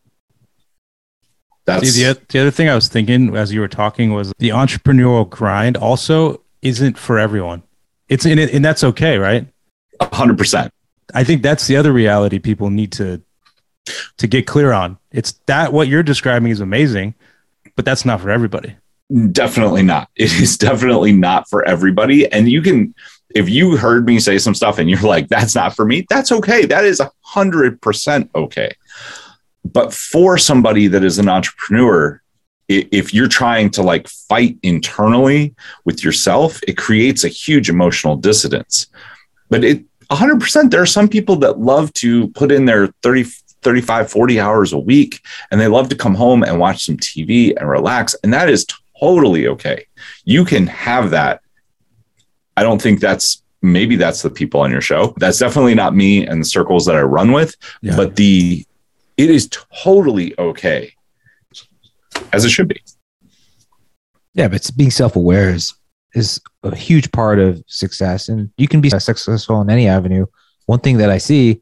That's 1.67 1.93
See, 1.93 2.03
the, 2.03 2.19
the 2.31 2.41
other 2.41 2.51
thing 2.51 2.71
I 2.71 2.75
was 2.75 2.89
thinking 2.89 3.37
as 3.37 3.53
you 3.53 3.61
were 3.61 3.69
talking 3.69 4.15
was 4.15 4.33
the 4.39 4.49
entrepreneurial 4.49 5.29
grind 5.29 5.77
also 5.77 6.43
isn't 6.63 6.97
for 6.97 7.19
everyone. 7.19 7.63
It's 8.09 8.25
in 8.25 8.39
it, 8.39 8.55
and 8.55 8.65
that's 8.65 8.83
okay, 8.83 9.19
right? 9.19 9.47
hundred 10.01 10.39
percent. 10.39 10.73
I 11.13 11.25
think 11.25 11.43
that's 11.43 11.67
the 11.67 11.77
other 11.77 11.93
reality 11.93 12.39
people 12.39 12.71
need 12.71 12.93
to 12.93 13.21
to 14.17 14.27
get 14.27 14.47
clear 14.47 14.73
on. 14.73 14.97
It's 15.13 15.33
that 15.45 15.75
what 15.75 15.89
you're 15.89 16.03
describing 16.03 16.51
is 16.51 16.61
amazing, 16.61 17.15
but 17.77 17.85
that's 17.85 18.07
not 18.07 18.23
for 18.23 18.31
everybody. 18.31 18.77
Definitely 19.33 19.83
not. 19.83 20.09
It 20.17 20.33
is 20.41 20.57
definitely 20.57 21.13
not 21.13 21.51
for 21.51 21.67
everybody. 21.67 22.31
And 22.33 22.49
you 22.51 22.63
can, 22.63 22.95
if 23.35 23.49
you 23.49 23.77
heard 23.77 24.07
me 24.07 24.19
say 24.19 24.39
some 24.39 24.55
stuff 24.55 24.79
and 24.79 24.89
you're 24.89 25.01
like, 25.01 25.29
that's 25.29 25.55
not 25.55 25.75
for 25.75 25.85
me, 25.85 26.07
that's 26.09 26.33
okay. 26.33 26.67
That 26.67 26.85
is 26.85 27.01
a 27.01 27.11
hundred 27.21 27.81
percent 27.81 28.31
okay. 28.35 28.73
But 29.65 29.93
for 29.93 30.39
somebody 30.39 30.87
that 30.89 31.05
is 31.05 31.19
an 31.19 31.29
entrepreneur, 31.29 32.23
if 32.69 33.15
you're 33.15 33.29
trying 33.29 33.71
to 33.71 33.83
like 33.83 34.09
fight 34.09 34.59
internally 34.63 35.55
with 35.85 36.05
yourself, 36.05 36.61
it 36.69 36.77
creates 36.77 37.25
a 37.25 37.29
huge 37.29 37.71
emotional 37.71 38.17
dissidence. 38.17 38.87
But 39.49 39.65
it 39.65 39.85
100%, 40.11 40.71
there 40.71 40.81
are 40.81 40.87
some 40.87 41.09
people 41.09 41.37
that 41.37 41.59
love 41.59 41.93
to 41.95 42.29
put 42.29 42.51
in 42.51 42.65
their 42.65 42.89
30, 43.03 43.25
35, 43.63 44.11
40 44.11 44.41
hours 44.41 44.73
a 44.73 44.79
week 44.79 45.21
and 45.51 45.61
they 45.61 45.67
love 45.67 45.89
to 45.91 45.97
come 45.97 46.15
home 46.15 46.43
and 46.43 46.59
watch 46.59 46.87
some 46.87 46.97
TV 46.97 47.55
and 47.57 47.69
relax. 47.69 48.15
And 48.23 48.33
that 48.33 48.49
is 48.49 48.67
totally 48.99 49.47
okay. 49.49 49.87
You 50.25 50.45
can 50.45 50.67
have 50.67 51.11
that. 51.11 51.43
I 52.59 52.63
don't 52.65 52.83
think 52.83 52.99
that's 52.99 53.41
maybe 53.63 53.95
that's 53.97 54.23
the 54.23 54.31
people 54.31 54.61
on 54.61 54.71
your 54.73 54.81
show. 54.81 55.15
That's 55.19 55.39
definitely 55.39 55.75
not 55.77 55.95
me 55.95 56.27
and 56.27 56.41
the 56.41 56.45
circles 56.45 56.87
that 56.87 56.97
I 56.97 57.03
run 57.03 57.31
with, 57.33 57.55
Yeah. 57.83 57.95
but 57.97 58.17
the 58.17 58.65
it 59.17 59.31
is 59.31 59.49
totally 59.85 60.35
okay 60.39 60.93
as 62.33 62.45
it 62.45 62.51
should 62.51 62.69
be. 62.69 62.81
Yeah, 64.35 64.49
but 64.49 64.69
being 64.77 64.91
self-aware 64.91 65.51
is 65.51 65.73
is 66.15 66.41
a 66.65 66.75
huge 66.75 67.13
part 67.13 67.39
of 67.39 67.63
success, 67.69 68.29
and 68.29 68.51
you 68.57 68.67
can 68.67 68.81
be 68.81 68.91
successful 68.91 69.61
in 69.61 69.71
any 69.71 69.87
avenue. 69.87 70.27
One 70.67 70.81
thing 70.81 70.97
that 70.99 71.11
I 71.11 71.19
see, 71.19 71.61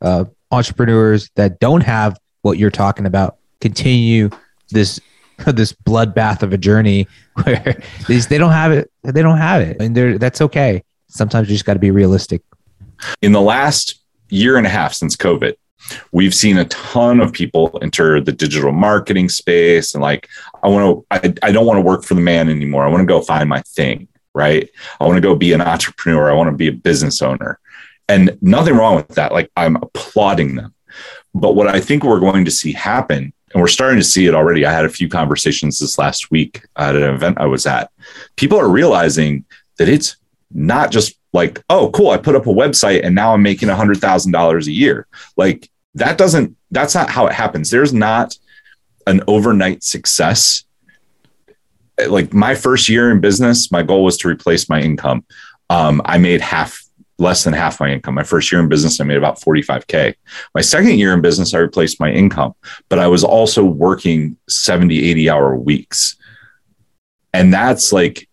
uh, 0.00 0.24
entrepreneurs 0.50 1.28
that 1.36 1.60
don't 1.60 1.82
have 1.82 2.18
what 2.42 2.56
you're 2.58 2.70
talking 2.70 3.04
about 3.04 3.36
continue 3.60 4.30
this 4.70 5.00
this 5.46 5.72
bloodbath 5.72 6.42
of 6.42 6.52
a 6.52 6.58
journey 6.58 7.06
where 7.42 7.82
these 8.08 8.28
they 8.28 8.38
don't 8.38 8.52
have 8.52 8.72
it. 8.72 8.90
They 9.02 9.22
don't 9.22 9.38
have 9.38 9.62
it, 9.62 9.80
and 9.80 9.96
they're 9.96 10.18
that's 10.18 10.40
okay. 10.40 10.82
Sometimes 11.08 11.48
you 11.48 11.54
just 11.54 11.64
got 11.64 11.74
to 11.74 11.80
be 11.80 11.90
realistic. 11.90 12.42
in 13.22 13.32
the 13.32 13.40
last 13.40 14.00
year 14.28 14.56
and 14.56 14.66
a 14.66 14.70
half 14.70 14.94
since 14.94 15.16
COVID, 15.16 15.54
we've 16.12 16.34
seen 16.34 16.58
a 16.58 16.64
ton 16.66 17.20
of 17.20 17.32
people 17.32 17.78
enter 17.82 18.20
the 18.20 18.32
digital 18.32 18.72
marketing 18.72 19.28
space 19.28 19.94
and 19.94 20.02
like, 20.02 20.28
I 20.62 20.68
want 20.68 21.04
to, 21.10 21.16
I, 21.42 21.48
I 21.48 21.52
don't 21.52 21.66
want 21.66 21.78
to 21.78 21.82
work 21.82 22.04
for 22.04 22.14
the 22.14 22.20
man 22.20 22.48
anymore. 22.48 22.84
I 22.84 22.88
want 22.88 23.00
to 23.00 23.06
go 23.06 23.20
find 23.20 23.48
my 23.48 23.62
thing, 23.62 24.08
right? 24.34 24.68
I 25.00 25.04
want 25.04 25.16
to 25.16 25.20
go 25.20 25.34
be 25.34 25.52
an 25.52 25.60
entrepreneur. 25.60 26.30
I 26.30 26.34
want 26.34 26.50
to 26.50 26.56
be 26.56 26.68
a 26.68 26.72
business 26.72 27.22
owner. 27.22 27.58
And 28.08 28.36
nothing 28.40 28.74
wrong 28.74 28.96
with 28.96 29.08
that. 29.08 29.32
Like, 29.32 29.50
I'm 29.56 29.76
applauding 29.76 30.56
them. 30.56 30.74
But 31.32 31.54
what 31.54 31.68
I 31.68 31.80
think 31.80 32.02
we're 32.02 32.20
going 32.20 32.44
to 32.44 32.50
see 32.50 32.72
happen, 32.72 33.32
and 33.52 33.60
we're 33.60 33.68
starting 33.68 33.98
to 33.98 34.04
see 34.04 34.26
it 34.26 34.34
already. 34.34 34.64
I 34.64 34.72
had 34.72 34.84
a 34.84 34.90
few 34.90 35.08
conversations 35.08 35.78
this 35.78 35.98
last 35.98 36.30
week 36.30 36.62
at 36.76 36.94
an 36.94 37.02
event 37.02 37.38
I 37.40 37.46
was 37.46 37.66
at. 37.66 37.90
People 38.36 38.58
are 38.58 38.68
realizing 38.68 39.44
that 39.78 39.88
it's 39.88 40.16
not 40.52 40.90
just 40.90 41.18
like, 41.32 41.62
oh, 41.70 41.90
cool, 41.90 42.10
I 42.10 42.16
put 42.16 42.36
up 42.36 42.46
a 42.46 42.50
website 42.50 43.04
and 43.04 43.14
now 43.14 43.34
I'm 43.34 43.42
making 43.42 43.68
$100,000 43.68 44.66
a 44.66 44.72
year. 44.72 45.06
Like, 45.36 45.68
that 45.94 46.18
doesn't, 46.18 46.56
that's 46.70 46.94
not 46.94 47.10
how 47.10 47.26
it 47.26 47.32
happens. 47.32 47.70
There's 47.70 47.92
not 47.92 48.36
an 49.06 49.22
overnight 49.26 49.82
success. 49.82 50.64
Like, 52.08 52.32
my 52.32 52.54
first 52.54 52.88
year 52.88 53.10
in 53.10 53.20
business, 53.20 53.70
my 53.72 53.82
goal 53.82 54.04
was 54.04 54.16
to 54.18 54.28
replace 54.28 54.68
my 54.68 54.80
income. 54.80 55.24
Um, 55.68 56.02
I 56.04 56.18
made 56.18 56.40
half, 56.40 56.82
less 57.20 57.44
than 57.44 57.52
half 57.52 57.80
my 57.80 57.90
income. 57.90 58.14
My 58.14 58.22
first 58.22 58.50
year 58.50 58.60
in 58.60 58.68
business, 58.68 59.00
I 59.00 59.04
made 59.04 59.18
about 59.18 59.40
45K. 59.40 60.14
My 60.54 60.60
second 60.60 60.98
year 60.98 61.12
in 61.12 61.20
business, 61.20 61.54
I 61.54 61.58
replaced 61.58 62.00
my 62.00 62.10
income, 62.10 62.54
but 62.88 62.98
I 62.98 63.06
was 63.06 63.22
also 63.22 63.64
working 63.64 64.36
70, 64.48 65.10
80 65.10 65.30
hour 65.30 65.56
weeks. 65.56 66.16
And 67.32 67.52
that's 67.52 67.92
like 67.92 68.28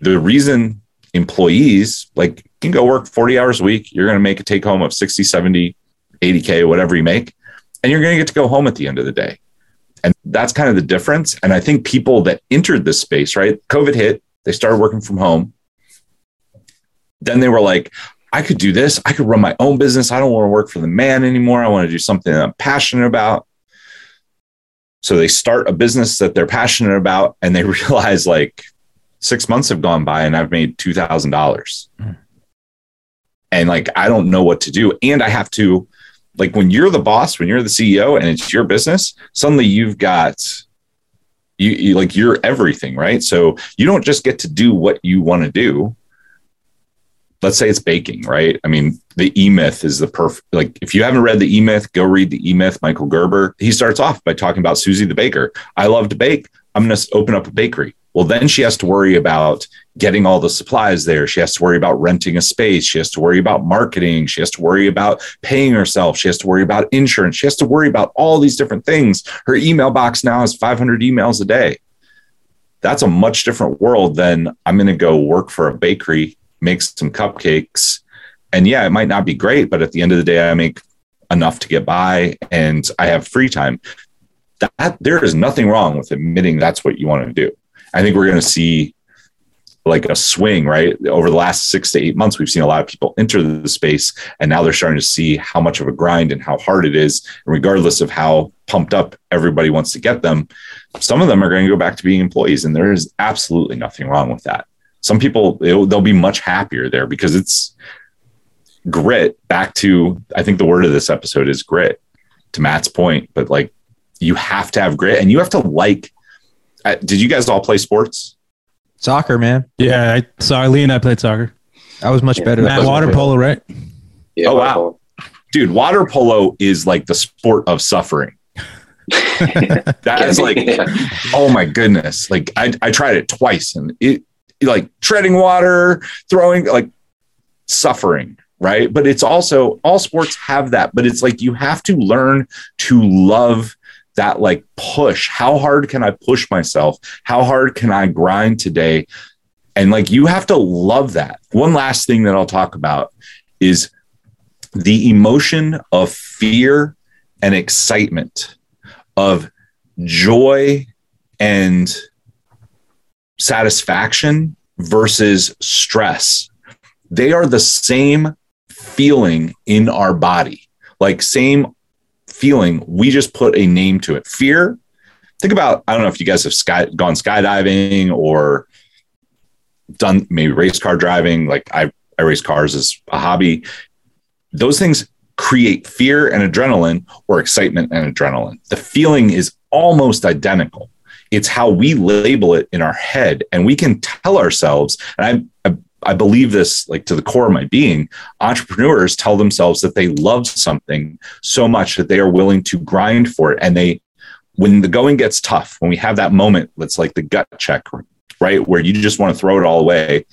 the 0.00 0.18
reason 0.18 0.82
employees 1.14 2.10
like 2.16 2.38
you 2.38 2.50
can 2.60 2.70
go 2.70 2.84
work 2.84 3.06
40 3.06 3.38
hours 3.38 3.60
a 3.60 3.64
week 3.64 3.92
you're 3.92 4.06
going 4.06 4.16
to 4.16 4.20
make 4.20 4.40
a 4.40 4.44
take 4.44 4.64
home 4.64 4.82
of 4.82 4.92
60 4.92 5.24
70 5.24 5.74
80k 6.20 6.68
whatever 6.68 6.96
you 6.96 7.02
make 7.02 7.34
and 7.82 7.90
you're 7.90 8.00
going 8.00 8.14
to 8.14 8.18
get 8.18 8.28
to 8.28 8.34
go 8.34 8.46
home 8.46 8.66
at 8.66 8.74
the 8.74 8.86
end 8.86 8.98
of 8.98 9.06
the 9.06 9.12
day 9.12 9.38
and 10.04 10.14
that's 10.26 10.52
kind 10.52 10.68
of 10.68 10.74
the 10.74 10.82
difference 10.82 11.38
and 11.42 11.52
i 11.52 11.60
think 11.60 11.86
people 11.86 12.22
that 12.22 12.42
entered 12.50 12.84
this 12.84 13.00
space 13.00 13.36
right 13.36 13.58
covid 13.68 13.94
hit 13.94 14.22
they 14.44 14.52
started 14.52 14.76
working 14.76 15.00
from 15.00 15.16
home 15.16 15.52
then 17.20 17.40
they 17.40 17.48
were 17.48 17.60
like 17.60 17.92
i 18.32 18.42
could 18.42 18.58
do 18.58 18.72
this 18.72 19.00
i 19.06 19.12
could 19.12 19.26
run 19.26 19.40
my 19.40 19.56
own 19.58 19.78
business 19.78 20.12
i 20.12 20.18
don't 20.18 20.32
want 20.32 20.44
to 20.44 20.48
work 20.48 20.68
for 20.68 20.80
the 20.80 20.86
man 20.86 21.24
anymore 21.24 21.62
i 21.62 21.68
want 21.68 21.86
to 21.86 21.90
do 21.90 21.98
something 21.98 22.32
that 22.32 22.42
i'm 22.42 22.54
passionate 22.54 23.06
about 23.06 23.46
so 25.02 25.16
they 25.16 25.28
start 25.28 25.68
a 25.68 25.72
business 25.72 26.18
that 26.18 26.34
they're 26.34 26.46
passionate 26.46 26.96
about 26.96 27.36
and 27.42 27.54
they 27.54 27.64
realize 27.80 28.26
like 28.26 28.64
six 29.20 29.48
months 29.48 29.68
have 29.68 29.82
gone 29.82 30.04
by 30.04 30.22
and 30.24 30.36
I've 30.36 30.50
made 30.50 30.78
two 30.78 30.94
thousand 30.94 31.30
dollars. 31.30 31.88
Mm. 31.98 32.16
And 33.50 33.68
like 33.68 33.88
I 33.96 34.08
don't 34.08 34.30
know 34.30 34.44
what 34.44 34.60
to 34.62 34.70
do. 34.70 34.96
And 35.02 35.22
I 35.22 35.28
have 35.28 35.50
to 35.52 35.88
like 36.36 36.54
when 36.54 36.70
you're 36.70 36.90
the 36.90 36.98
boss, 36.98 37.38
when 37.38 37.48
you're 37.48 37.62
the 37.62 37.68
CEO 37.68 38.18
and 38.18 38.28
it's 38.28 38.52
your 38.52 38.64
business, 38.64 39.14
suddenly 39.32 39.64
you've 39.64 39.98
got 39.98 40.36
you, 41.56 41.70
you 41.70 41.94
like 41.94 42.14
you're 42.14 42.38
everything, 42.44 42.94
right? 42.94 43.22
So 43.22 43.56
you 43.76 43.86
don't 43.86 44.04
just 44.04 44.24
get 44.24 44.38
to 44.40 44.48
do 44.48 44.74
what 44.74 45.00
you 45.02 45.22
want 45.22 45.42
to 45.42 45.50
do. 45.50 45.96
Let's 47.40 47.56
say 47.56 47.68
it's 47.68 47.78
baking, 47.78 48.22
right? 48.22 48.58
I 48.64 48.68
mean, 48.68 49.00
the 49.16 49.32
E 49.40 49.48
Myth 49.48 49.84
is 49.84 49.98
the 49.98 50.08
perfect. 50.08 50.46
Like, 50.52 50.76
if 50.82 50.94
you 50.94 51.04
haven't 51.04 51.22
read 51.22 51.38
the 51.38 51.56
E 51.56 51.60
Myth, 51.60 51.92
go 51.92 52.02
read 52.02 52.30
the 52.30 52.48
E 52.48 52.52
Myth. 52.52 52.78
Michael 52.82 53.06
Gerber. 53.06 53.54
He 53.58 53.70
starts 53.70 54.00
off 54.00 54.22
by 54.24 54.34
talking 54.34 54.60
about 54.60 54.78
Susie 54.78 55.04
the 55.04 55.14
baker. 55.14 55.52
I 55.76 55.86
love 55.86 56.08
to 56.08 56.16
bake. 56.16 56.48
I'm 56.74 56.86
going 56.86 56.96
to 56.96 57.08
open 57.12 57.34
up 57.34 57.46
a 57.46 57.52
bakery. 57.52 57.94
Well, 58.14 58.26
then 58.26 58.48
she 58.48 58.62
has 58.62 58.76
to 58.78 58.86
worry 58.86 59.14
about 59.14 59.66
getting 59.96 60.26
all 60.26 60.40
the 60.40 60.50
supplies 60.50 61.04
there. 61.04 61.26
She 61.26 61.40
has 61.40 61.54
to 61.54 61.62
worry 61.62 61.76
about 61.76 62.00
renting 62.00 62.36
a 62.36 62.40
space. 62.40 62.84
She 62.84 62.98
has 62.98 63.10
to 63.12 63.20
worry 63.20 63.38
about 63.38 63.64
marketing. 63.64 64.26
She 64.26 64.40
has 64.40 64.50
to 64.52 64.60
worry 64.60 64.88
about 64.88 65.22
paying 65.42 65.72
herself. 65.72 66.16
She 66.16 66.28
has 66.28 66.38
to 66.38 66.46
worry 66.46 66.62
about 66.62 66.88
insurance. 66.92 67.36
She 67.36 67.46
has 67.46 67.56
to 67.56 67.66
worry 67.66 67.88
about 67.88 68.12
all 68.16 68.40
these 68.40 68.56
different 68.56 68.84
things. 68.84 69.22
Her 69.46 69.54
email 69.54 69.90
box 69.90 70.24
now 70.24 70.40
has 70.40 70.56
500 70.56 71.00
emails 71.00 71.40
a 71.40 71.44
day. 71.44 71.78
That's 72.80 73.02
a 73.02 73.08
much 73.08 73.44
different 73.44 73.80
world 73.80 74.16
than 74.16 74.56
I'm 74.64 74.76
going 74.76 74.86
to 74.86 74.96
go 74.96 75.18
work 75.18 75.50
for 75.50 75.68
a 75.68 75.76
bakery, 75.76 76.36
make 76.60 76.82
some 76.82 77.10
cupcakes. 77.10 78.00
And 78.52 78.66
yeah, 78.66 78.86
it 78.86 78.90
might 78.90 79.08
not 79.08 79.24
be 79.24 79.34
great, 79.34 79.70
but 79.70 79.82
at 79.82 79.92
the 79.92 80.02
end 80.02 80.12
of 80.12 80.18
the 80.18 80.24
day, 80.24 80.50
I 80.50 80.54
make 80.54 80.80
enough 81.30 81.58
to 81.60 81.68
get 81.68 81.84
by 81.84 82.36
and 82.50 82.88
I 82.98 83.06
have 83.06 83.28
free 83.28 83.48
time. 83.48 83.80
That 84.60 84.96
there 85.00 85.22
is 85.22 85.34
nothing 85.34 85.68
wrong 85.68 85.96
with 85.96 86.10
admitting 86.10 86.58
that's 86.58 86.84
what 86.84 86.98
you 86.98 87.06
want 87.06 87.26
to 87.26 87.32
do. 87.32 87.54
I 87.94 88.02
think 88.02 88.16
we're 88.16 88.26
going 88.26 88.40
to 88.40 88.42
see 88.42 88.94
like 89.84 90.04
a 90.06 90.16
swing, 90.16 90.66
right? 90.66 90.96
Over 91.06 91.30
the 91.30 91.36
last 91.36 91.70
six 91.70 91.92
to 91.92 92.00
eight 92.00 92.16
months, 92.16 92.38
we've 92.38 92.48
seen 92.48 92.62
a 92.62 92.66
lot 92.66 92.82
of 92.82 92.86
people 92.86 93.14
enter 93.18 93.42
the 93.42 93.68
space 93.68 94.12
and 94.38 94.48
now 94.48 94.62
they're 94.62 94.72
starting 94.72 94.98
to 94.98 95.04
see 95.04 95.36
how 95.36 95.60
much 95.60 95.80
of 95.80 95.88
a 95.88 95.92
grind 95.92 96.30
and 96.30 96.42
how 96.42 96.58
hard 96.58 96.84
it 96.84 96.94
is. 96.94 97.26
And 97.46 97.52
regardless 97.52 98.00
of 98.00 98.10
how 98.10 98.52
pumped 98.66 98.94
up 98.94 99.16
everybody 99.30 99.70
wants 99.70 99.92
to 99.92 100.00
get 100.00 100.22
them, 100.22 100.48
some 101.00 101.22
of 101.22 101.28
them 101.28 101.42
are 101.42 101.48
going 101.48 101.64
to 101.64 101.70
go 101.70 101.76
back 101.76 101.96
to 101.96 102.04
being 102.04 102.20
employees. 102.20 102.64
And 102.64 102.76
there 102.76 102.92
is 102.92 103.12
absolutely 103.18 103.76
nothing 103.76 104.08
wrong 104.08 104.30
with 104.30 104.42
that. 104.44 104.66
Some 105.00 105.18
people, 105.18 105.54
they'll 105.58 106.00
be 106.00 106.12
much 106.12 106.40
happier 106.40 106.88
there 106.90 107.06
because 107.06 107.34
it's 107.34 107.74
grit. 108.90 109.38
Back 109.48 109.74
to, 109.74 110.22
I 110.34 110.42
think 110.42 110.58
the 110.58 110.64
word 110.66 110.84
of 110.84 110.92
this 110.92 111.08
episode 111.10 111.48
is 111.48 111.62
grit 111.62 112.00
to 112.52 112.60
Matt's 112.60 112.88
point, 112.88 113.30
but 113.34 113.48
like 113.50 113.72
you 114.20 114.34
have 114.34 114.70
to 114.72 114.80
have 114.80 114.96
grit 114.96 115.20
and 115.20 115.30
you 115.30 115.38
have 115.38 115.50
to 115.50 115.58
like. 115.60 116.12
Uh, 116.84 116.96
did 116.96 117.20
you 117.20 117.28
guys 117.28 117.48
all 117.48 117.60
play 117.60 117.78
sports? 117.78 118.36
Soccer, 118.96 119.38
man. 119.38 119.64
Yeah, 119.78 120.14
I 120.14 120.26
saw 120.42 120.62
Lee 120.66 120.82
and 120.82 120.92
I 120.92 120.98
played 120.98 121.20
soccer. 121.20 121.52
I 122.02 122.10
was 122.10 122.22
much 122.22 122.38
Yeah. 122.38 122.44
better. 122.44 122.62
Matt, 122.62 122.84
water 122.84 123.10
polo, 123.12 123.36
right? 123.36 123.60
Yeah, 124.34 124.48
Oh, 124.48 124.56
wow. 124.56 124.98
Dude, 125.52 125.70
water 125.70 126.04
polo 126.04 126.56
is 126.58 126.86
like 126.86 127.06
the 127.06 127.14
sport 127.14 127.68
of 127.68 127.80
suffering. 127.80 128.36
That 129.38 130.24
is 130.28 130.38
like, 130.40 130.56
Yeah. 130.58 130.84
oh 131.34 131.48
my 131.48 131.64
goodness. 131.64 132.30
Like 132.30 132.50
I, 132.56 132.72
I 132.82 132.90
tried 132.90 133.16
it 133.16 133.28
twice 133.28 133.74
and 133.76 133.96
it 134.00 134.22
like 134.62 134.88
treading 135.00 135.34
water, 135.34 136.02
throwing 136.28 136.66
like 136.66 136.88
suffering, 137.66 138.38
right? 138.58 138.92
But 138.92 139.06
it's 139.06 139.22
also 139.22 139.80
all 139.84 139.98
sports 139.98 140.36
have 140.36 140.72
that, 140.72 140.94
but 140.94 141.06
it's 141.06 141.22
like 141.22 141.40
you 141.40 141.54
have 141.54 141.82
to 141.84 141.96
learn 141.96 142.48
to 142.78 143.02
love 143.02 143.76
that 144.16 144.40
like 144.40 144.64
push. 144.76 145.28
How 145.28 145.58
hard 145.58 145.88
can 145.88 146.02
I 146.02 146.10
push 146.10 146.50
myself? 146.50 146.98
How 147.22 147.44
hard 147.44 147.74
can 147.74 147.92
I 147.92 148.06
grind 148.06 148.60
today? 148.60 149.06
And 149.76 149.90
like 149.90 150.10
you 150.10 150.26
have 150.26 150.46
to 150.46 150.56
love 150.56 151.12
that. 151.12 151.40
One 151.52 151.72
last 151.72 152.06
thing 152.06 152.24
that 152.24 152.34
I'll 152.34 152.46
talk 152.46 152.74
about 152.74 153.14
is 153.60 153.90
the 154.74 155.08
emotion 155.08 155.78
of 155.92 156.10
fear 156.10 156.96
and 157.42 157.54
excitement, 157.54 158.56
of 159.16 159.50
joy 160.04 160.86
and 161.40 161.94
satisfaction 163.38 164.56
versus 164.78 165.54
stress. 165.60 166.48
They 167.10 167.32
are 167.32 167.46
the 167.46 167.60
same 167.60 168.36
feeling 168.68 169.54
in 169.66 169.88
our 169.88 170.14
body, 170.14 170.68
like 171.00 171.22
same 171.22 171.74
feeling. 172.26 172.84
We 172.86 173.10
just 173.10 173.34
put 173.34 173.56
a 173.56 173.66
name 173.66 174.00
to 174.00 174.16
it. 174.16 174.26
Fear. 174.26 174.78
Think 175.40 175.52
about, 175.52 175.84
I 175.86 175.94
don't 175.94 176.02
know 176.02 176.08
if 176.08 176.20
you 176.20 176.26
guys 176.26 176.44
have 176.44 176.54
sky, 176.54 176.86
gone 176.86 177.14
skydiving 177.14 178.14
or 178.14 178.66
done 179.96 180.26
maybe 180.30 180.52
race 180.52 180.78
car 180.78 180.96
driving. 180.96 181.46
Like 181.46 181.68
I, 181.72 181.92
I 182.18 182.22
race 182.22 182.40
cars 182.40 182.74
as 182.74 183.00
a 183.08 183.18
hobby. 183.18 183.64
Those 184.52 184.78
things 184.78 185.08
create 185.36 185.86
fear 185.86 186.28
and 186.28 186.52
adrenaline 186.52 187.06
or 187.28 187.38
excitement 187.38 187.92
and 187.92 188.14
adrenaline. 188.14 188.58
The 188.68 188.76
feeling 188.76 189.30
is 189.30 189.54
almost 189.70 190.24
identical. 190.24 190.90
It's 191.30 191.48
how 191.48 191.70
we 191.70 191.94
label 191.94 192.54
it 192.54 192.68
in 192.72 192.82
our 192.82 192.92
head. 192.92 193.44
And 193.52 193.66
we 193.66 193.76
can 193.76 194.00
tell 194.00 194.38
ourselves, 194.38 194.96
and 195.18 195.48
I, 195.64 195.68
I, 195.70 195.76
I 196.02 196.14
believe 196.14 196.52
this 196.52 196.88
like 196.88 197.04
to 197.06 197.16
the 197.16 197.22
core 197.22 197.46
of 197.46 197.52
my 197.52 197.64
being, 197.64 198.08
entrepreneurs 198.40 199.16
tell 199.16 199.36
themselves 199.36 199.80
that 199.80 199.94
they 199.94 200.08
love 200.08 200.46
something 200.46 201.18
so 201.42 201.68
much 201.68 201.96
that 201.96 202.08
they 202.08 202.20
are 202.20 202.30
willing 202.30 202.62
to 202.64 202.78
grind 202.80 203.34
for 203.34 203.52
it. 203.52 203.58
And 203.60 203.76
they, 203.76 204.00
when 204.56 204.80
the 204.80 204.88
going 204.88 205.16
gets 205.16 205.40
tough, 205.40 205.76
when 205.80 205.88
we 205.88 205.96
have 205.96 206.16
that 206.16 206.32
moment 206.32 206.70
that's 206.76 206.98
like 206.98 207.14
the 207.14 207.22
gut 207.22 207.48
check, 207.58 207.84
right? 208.40 208.66
Where 208.66 208.80
you 208.80 208.92
just 208.92 209.18
want 209.18 209.34
to 209.34 209.38
throw 209.38 209.58
it 209.58 209.64
all 209.64 209.80
away 209.80 210.24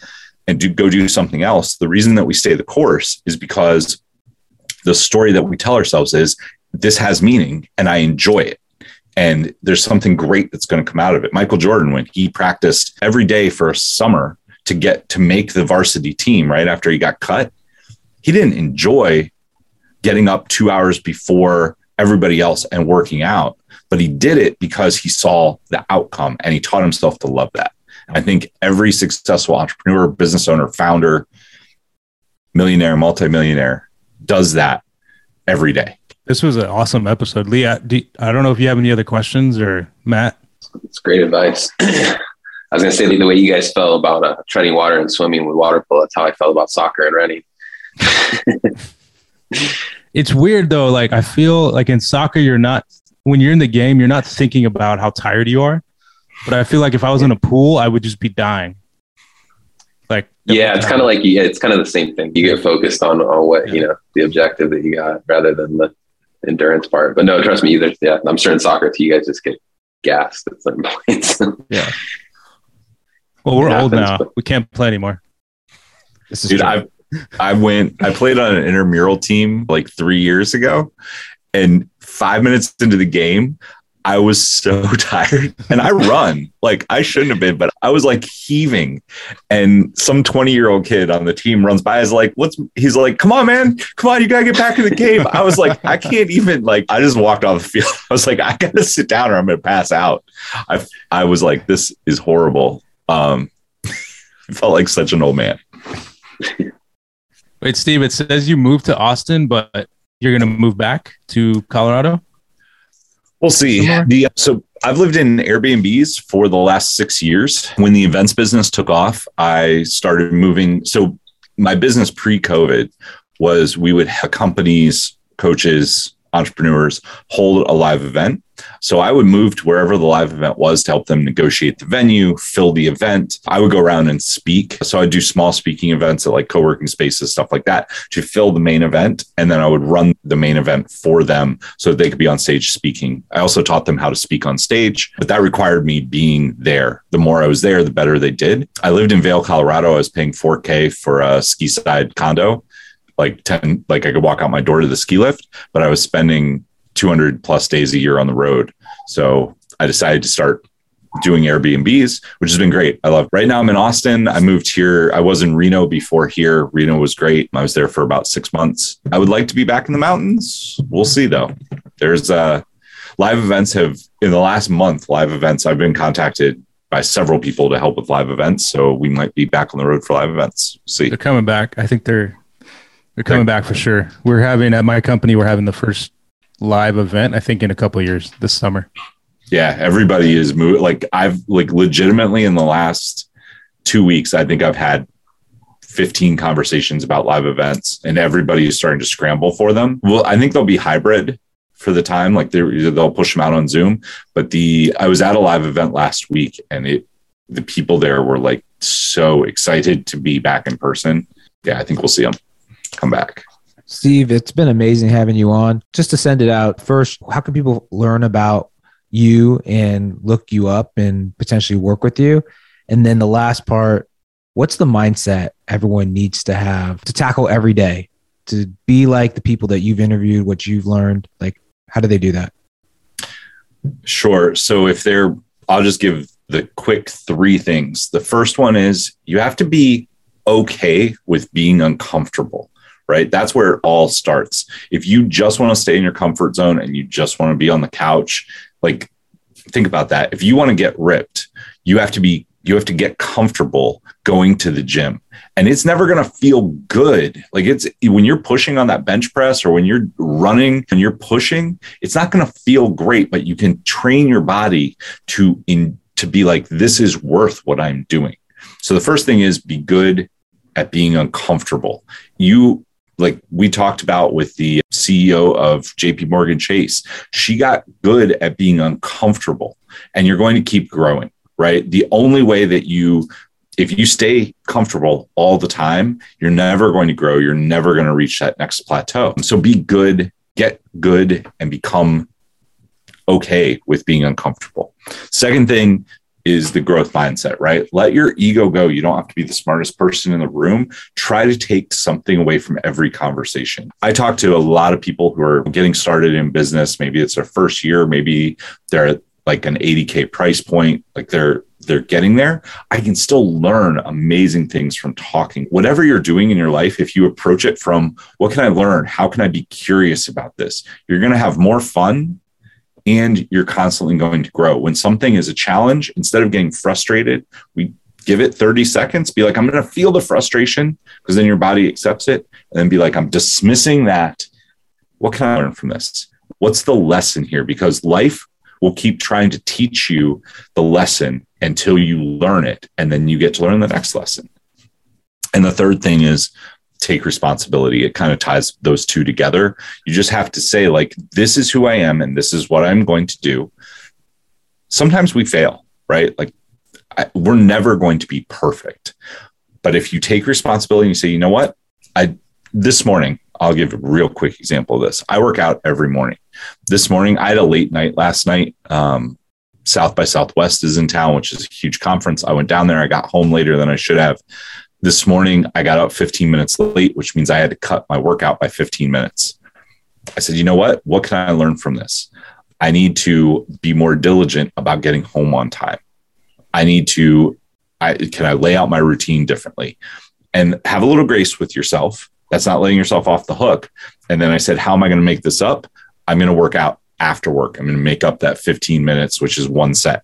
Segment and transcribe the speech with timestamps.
[0.48, 1.78] and do go do something else.
[1.78, 4.02] The reason that we stay the course is because
[4.84, 6.38] the story that we tell ourselves is
[6.74, 8.60] this has meaning and I enjoy it.
[9.16, 11.34] And there's something great that's going to come out of it.
[11.34, 15.64] Michael Jordan, when he practiced every day for a summer to get to make the
[15.64, 17.54] varsity team right after he got cut,
[18.22, 19.30] he didn't enjoy
[20.02, 23.58] getting up two hours before everybody else and working out,
[23.90, 27.50] but he did it because he saw the outcome and he taught himself to love
[27.54, 27.72] that.
[28.10, 31.28] I think every successful entrepreneur, business owner, founder,
[32.54, 33.90] millionaire, multimillionaire
[34.24, 34.84] does that
[35.48, 35.98] every day.
[36.26, 37.48] This was an awesome episode.
[37.48, 40.38] Lee, I, do, I don't know if you have any other questions or Matt.
[40.84, 41.70] It's great advice.
[41.80, 42.18] I
[42.72, 45.46] was going to say the way you guys felt about uh, treading water and swimming
[45.46, 46.02] with water polo.
[46.02, 47.44] That's how I felt about soccer and running.
[50.16, 50.88] It's weird though.
[50.88, 52.86] Like I feel like in soccer, you're not
[53.24, 55.84] when you're in the game, you're not thinking about how tired you are.
[56.46, 58.78] But I feel like if I was in a pool, I would just be dying.
[60.10, 62.32] Like Yeah, it's kind of like yeah, it's kind of the same thing.
[62.34, 65.78] You get focused on on what you know the objective that you got rather than
[65.78, 65.94] the
[66.48, 67.16] endurance part.
[67.16, 67.94] But no, trust me, either.
[68.02, 69.58] Yeah, I'm sure in soccer too, you guys just get
[70.04, 71.40] gassed at certain points.
[71.70, 71.90] Yeah.
[73.44, 74.18] Well, we're it old now.
[74.18, 75.22] but- We can't play anymore.
[76.30, 76.62] This is Dude.
[76.62, 76.86] I
[77.40, 80.92] I went I played on an intramural team like 3 years ago
[81.54, 83.60] and 5 minutes into the game
[84.06, 86.54] I was so tired and I run.
[86.62, 89.02] Like I shouldn't have been but I was like heaving.
[89.50, 92.00] And some 20 year old kid on the team runs by.
[92.00, 93.78] Is like what's he's like come on man.
[93.96, 94.22] Come on.
[94.22, 95.26] You got to get back in the game.
[95.32, 97.92] I was like I can't even like I just walked off the field.
[98.10, 100.24] I was like I got to sit down or I'm to pass out.
[100.70, 102.84] I I was like this is horrible.
[103.10, 103.50] Um
[103.86, 103.90] I
[104.54, 105.60] felt like such an old man.
[107.62, 109.90] Wait, Steve, it says you moved to Austin, but
[110.20, 112.22] you're to move back to Colorado.
[113.46, 113.82] We'll see.
[113.82, 114.06] Similar?
[114.08, 117.70] The, so I've lived in Airbnbs for the last six years.
[117.76, 120.84] When the events business took off, I started moving.
[120.84, 121.20] So
[121.56, 122.92] my business pre-COVID
[123.40, 128.44] was we would have companies, coaches, entrepreneurs hold a live event.
[128.82, 131.86] So I would move to wherever the live event was to help them negotiate the
[131.86, 133.40] venue, fill the event.
[133.48, 134.78] I would go around and speak.
[134.84, 138.52] So I'd do small speaking events at like co-working spaces, stuff like that to fill
[138.52, 139.26] the main event.
[139.38, 142.28] And then I would run the main event for them so that they could be
[142.28, 143.24] on stage speaking.
[143.32, 147.04] I also taught them how to speak on stage, but that required me being there.
[147.12, 148.70] The more I was there, the better they did.
[148.84, 149.94] I lived in Vail, Colorado.
[149.94, 152.64] I was paying 4K for a ski side condo
[153.18, 155.88] like 10 like i could walk out my door to the ski lift but i
[155.88, 158.74] was spending 200 plus days a year on the road.
[159.08, 160.66] So i decided to start
[161.24, 163.00] doing airbnbs which has been great.
[163.04, 164.28] I love right now i'm in austin.
[164.28, 165.12] I moved here.
[165.14, 166.66] I was in reno before here.
[166.66, 167.50] Reno was great.
[167.54, 169.00] I was there for about six months.
[169.12, 170.80] I would like to be back in the mountains.
[170.90, 171.54] We'll see though.
[172.00, 172.64] There's uh
[173.18, 177.70] live events have in the last month live events i've been contacted by several people
[177.70, 178.68] to help with live events.
[178.68, 180.80] So we might be back on the road for live events.
[180.86, 181.78] See, They're coming back.
[181.78, 182.38] I think they're
[183.16, 184.10] they're coming back for sure.
[184.24, 185.36] We're having at my company.
[185.36, 186.12] We're having the first
[186.60, 187.34] live event.
[187.34, 188.90] I think in a couple of years this summer.
[189.52, 190.82] yeah, everybody is moving.
[190.82, 193.30] Like I've like legitimately in the last
[193.86, 195.08] two weeks, I think I've had
[195.84, 200.00] 15 conversations about live events and everybody is starting to scramble for them.
[200.04, 201.40] Well, I think they'll be hybrid
[201.74, 202.34] for the time.
[202.34, 204.02] Like they'll push them out on Zoom.
[204.34, 207.08] But the, I was at a live event last week and it,
[207.48, 211.28] the people there were like so excited to be back in person.
[211.64, 212.34] Yeah, I think we'll see them
[212.96, 213.44] come back.
[213.86, 215.84] Steve, it's been amazing having you on.
[215.94, 218.72] Just to send it out, first, how can people learn about
[219.12, 222.44] you and look you up and potentially work with you?
[222.90, 224.10] And then the last part,
[224.54, 228.10] what's the mindset everyone needs to have to tackle every day
[228.48, 231.28] to be like the people that you've interviewed, what you've learned?
[231.40, 232.54] Like, how do they do that?
[234.04, 234.56] Sure.
[234.56, 235.36] So if they're,
[235.70, 238.10] I'll just give the quick three things.
[238.10, 240.08] The first one is you have to be
[240.48, 242.70] okay with being uncomfortable,
[243.08, 243.30] right?
[243.30, 244.70] That's where it all starts.
[244.92, 247.58] If you just want to stay in your comfort zone and you just want to
[247.58, 248.48] be on the couch,
[248.82, 249.12] like
[249.72, 250.34] think about that.
[250.34, 251.48] If you want to get ripped,
[251.84, 255.22] you have to be you have to get comfortable going to the gym
[255.56, 259.34] and it's never going to feel good like it's when you're pushing on that bench
[259.34, 263.46] press or when you're running and you're pushing it's not going to feel great but
[263.46, 264.98] you can train your body
[265.28, 268.36] to in to be like this is worth what i'm doing
[268.82, 270.30] so the first thing is be good
[270.76, 272.04] at being uncomfortable
[272.38, 272.85] you
[273.18, 278.58] like we talked about with the CEO of JP Morgan Chase she got good at
[278.58, 279.78] being uncomfortable
[280.14, 281.90] and you're going to keep growing right?
[281.90, 283.28] The only way that you,
[283.78, 287.38] if you stay comfortable all the time, you're never going to grow.
[287.38, 289.34] You're never going to reach that next plateau.
[289.42, 292.30] So be good, get good, and become
[293.28, 294.94] okay with being uncomfortable.
[295.32, 296.06] Second thing
[296.46, 297.90] is the growth mindset, right?
[297.92, 298.88] Let your ego go.
[298.88, 300.90] You don't have to be the smartest person in the room.
[301.16, 303.90] Try to take something away from every conversation.
[304.04, 307.00] I talk to a lot of people who are getting started in business.
[307.00, 308.58] Maybe it's their first year, maybe
[308.92, 313.60] they're at like an 80k price point like they're they're getting there i can still
[313.60, 317.78] learn amazing things from talking whatever you're doing in your life if you approach it
[317.78, 321.38] from what can i learn how can i be curious about this you're going to
[321.38, 322.40] have more fun
[323.06, 327.46] and you're constantly going to grow when something is a challenge instead of getting frustrated
[327.76, 327.94] we
[328.26, 331.58] give it 30 seconds be like i'm going to feel the frustration because then your
[331.58, 334.46] body accepts it and then be like i'm dismissing that
[335.20, 336.28] what can i learn from this
[336.60, 338.46] what's the lesson here because life
[338.82, 340.42] will keep trying to teach you
[340.76, 342.88] the lesson until you learn it.
[342.98, 344.50] And then you get to learn the next lesson.
[345.54, 346.52] And the third thing is
[347.06, 348.04] take responsibility.
[348.04, 349.78] It kind of ties those two together.
[350.06, 352.84] You just have to say, like, this is who I am and this is what
[352.84, 353.72] I'm going to do.
[354.90, 356.38] Sometimes we fail, right?
[356.38, 356.54] Like,
[357.18, 359.14] I, we're never going to be perfect.
[359.84, 361.78] But if you take responsibility and you say, you know what?
[362.16, 362.38] I
[362.74, 365.24] this morning, I'll give a real quick example of this.
[365.30, 366.40] I work out every morning.
[366.88, 368.76] This morning, I had a late night last night.
[368.90, 369.38] Um,
[369.86, 372.44] South by Southwest is in town, which is a huge conference.
[372.44, 373.00] I went down there.
[373.00, 374.42] I got home later than I should have.
[375.06, 378.18] This morning, I got up 15 minutes late, which means I had to cut my
[378.18, 379.60] workout by 15 minutes.
[380.36, 381.06] I said, you know what?
[381.06, 382.32] What can I learn from this?
[382.82, 386.00] I need to be more diligent about getting home on time.
[386.74, 387.56] I need to,
[388.02, 390.00] I, can I lay out my routine differently
[390.56, 393.92] and have a little grace with yourself that's not letting yourself off the hook.
[394.32, 395.86] And then I said, How am I going to make this up?
[396.28, 397.78] I'm going to work out after work.
[397.78, 400.24] I'm going to make up that 15 minutes, which is one set.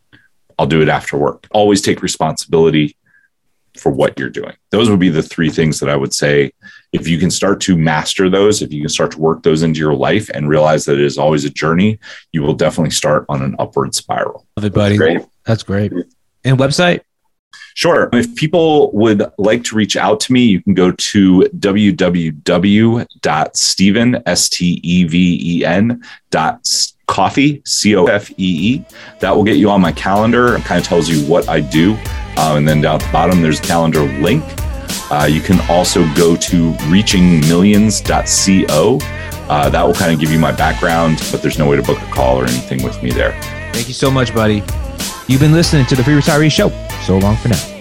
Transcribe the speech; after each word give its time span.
I'll 0.57 0.65
do 0.65 0.82
it 0.82 0.89
after 0.89 1.17
work. 1.17 1.45
Always 1.51 1.84
take 1.84 2.01
responsibility 2.01 2.97
for 3.78 3.91
what 3.91 4.19
you're 4.19 4.30
doing. 4.30 4.53
Those 4.69 4.89
would 4.89 4.99
be 4.99 5.09
the 5.09 5.24
three 5.24 5.49
things 5.49 5.80
that 5.80 5.89
I 5.89 5.95
would 5.95 6.13
say. 6.13 6.51
If 6.91 7.07
you 7.07 7.17
can 7.17 7.32
start 7.32 7.61
to 7.61 7.78
master 7.78 8.30
those, 8.30 8.61
if 8.61 8.74
you 8.74 8.82
can 8.82 8.89
start 8.89 9.11
to 9.11 9.19
work 9.19 9.43
those 9.43 9.63
into 9.63 9.80
your 9.80 9.93
life 9.93 10.30
and 10.34 10.49
realize 10.49 10.86
that 10.86 10.99
it 10.99 11.05
is 11.05 11.17
always 11.17 11.45
a 11.45 11.49
journey, 11.49 11.99
you 12.34 12.41
will 12.41 12.53
definitely 12.53 12.91
start 12.91 13.26
on 13.30 13.41
an 13.41 13.55
upward 13.59 13.95
spiral. 13.95 14.45
Love 14.57 14.65
it, 14.65 14.74
buddy. 14.74 14.97
Great. 14.97 15.22
That's 15.45 15.63
great. 15.63 15.93
And 16.43 16.57
website? 16.57 17.01
Sure. 17.74 18.09
If 18.11 18.36
people 18.36 18.91
would 18.91 19.24
like 19.38 19.63
to 19.65 19.76
reach 19.76 19.95
out 19.95 20.19
to 20.22 20.34
me, 20.34 20.43
you 20.45 20.61
can 20.61 20.74
go 20.74 20.91
to 20.91 21.49
www.steven, 21.57 23.03
S-T-E-V-E-N 24.26 26.03
dot 26.30 26.67
coffee, 27.12 27.62
C-O-F-E-E. 27.66 28.84
That 29.20 29.36
will 29.36 29.43
get 29.43 29.57
you 29.57 29.70
on 29.70 29.82
my 29.82 29.91
calendar. 29.91 30.55
It 30.55 30.64
kind 30.64 30.80
of 30.80 30.88
tells 30.88 31.09
you 31.09 31.30
what 31.30 31.49
I 31.49 31.59
do. 31.59 31.97
Um, 32.38 32.55
and 32.57 32.68
then 32.68 32.82
down 32.82 32.95
at 32.95 33.01
the 33.01 33.12
bottom, 33.12 33.41
there's 33.41 33.59
a 33.59 33.64
calendar 33.64 34.03
link. 34.22 34.43
Uh, 35.12 35.28
you 35.30 35.41
can 35.41 35.59
also 35.70 36.01
go 36.16 36.38
to 36.38 36.72
reachingmillions.co. 36.89 38.99
Uh, 39.49 39.70
that 39.70 39.86
will 39.86 39.93
kind 39.93 40.14
of 40.14 40.20
give 40.20 40.32
you 40.32 40.39
my 40.39 40.53
background, 40.53 41.22
but 41.32 41.41
there's 41.41 41.59
no 41.59 41.70
way 41.70 41.76
to 41.76 41.84
book 41.84 42.01
a 42.01 42.12
call 42.12 42.38
or 42.38 42.45
anything 42.45 42.82
with 42.82 43.03
me 43.03 43.12
there. 43.12 43.34
Thank 43.74 43.89
you 43.89 43.93
so 43.93 44.09
much, 44.09 44.34
buddy. 44.34 44.64
You've 45.28 45.41
been 45.41 45.51
listening 45.51 45.86
to 45.88 45.95
the 45.95 46.03
Free 46.03 46.14
Retiree 46.14 46.49
Show. 46.49 46.70
So 47.01 47.18
long 47.18 47.36
for 47.36 47.49
now. 47.49 47.80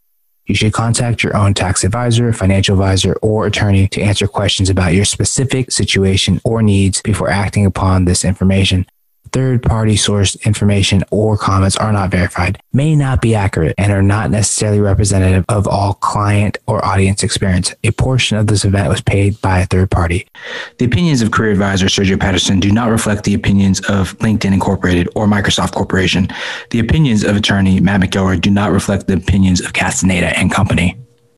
You 0.51 0.55
should 0.55 0.73
contact 0.73 1.23
your 1.23 1.33
own 1.37 1.53
tax 1.53 1.85
advisor, 1.85 2.33
financial 2.33 2.75
advisor, 2.75 3.13
or 3.21 3.45
attorney 3.45 3.87
to 3.87 4.01
answer 4.01 4.27
questions 4.27 4.69
about 4.69 4.93
your 4.93 5.05
specific 5.05 5.71
situation 5.71 6.41
or 6.43 6.61
needs 6.61 7.01
before 7.01 7.29
acting 7.29 7.65
upon 7.65 8.03
this 8.03 8.25
information. 8.25 8.85
Third 9.33 9.63
party 9.63 9.95
sourced 9.95 10.41
information 10.45 11.03
or 11.09 11.37
comments 11.37 11.77
are 11.77 11.93
not 11.93 12.11
verified, 12.11 12.61
may 12.73 12.95
not 12.95 13.21
be 13.21 13.33
accurate, 13.33 13.75
and 13.77 13.91
are 13.91 14.01
not 14.01 14.29
necessarily 14.29 14.81
representative 14.81 15.45
of 15.47 15.67
all 15.67 15.93
client 15.93 16.57
or 16.67 16.83
audience 16.83 17.23
experience. 17.23 17.73
A 17.83 17.91
portion 17.91 18.37
of 18.37 18.47
this 18.47 18.65
event 18.65 18.89
was 18.89 18.99
paid 18.99 19.39
by 19.41 19.59
a 19.59 19.65
third 19.65 19.89
party. 19.89 20.27
The 20.79 20.85
opinions 20.85 21.21
of 21.21 21.31
career 21.31 21.51
advisor 21.51 21.85
Sergio 21.85 22.19
Patterson 22.19 22.59
do 22.59 22.71
not 22.71 22.89
reflect 22.89 23.23
the 23.23 23.33
opinions 23.33 23.79
of 23.81 24.17
LinkedIn 24.17 24.53
Incorporated 24.53 25.07
or 25.15 25.27
Microsoft 25.27 25.73
Corporation. 25.73 26.27
The 26.71 26.79
opinions 26.79 27.23
of 27.23 27.37
attorney 27.37 27.79
Matt 27.79 28.01
McElroy 28.01 28.41
do 28.41 28.51
not 28.51 28.71
reflect 28.71 29.07
the 29.07 29.13
opinions 29.13 29.61
of 29.61 29.71
Castaneda 29.71 30.37
and 30.37 30.51
Company. 30.51 30.97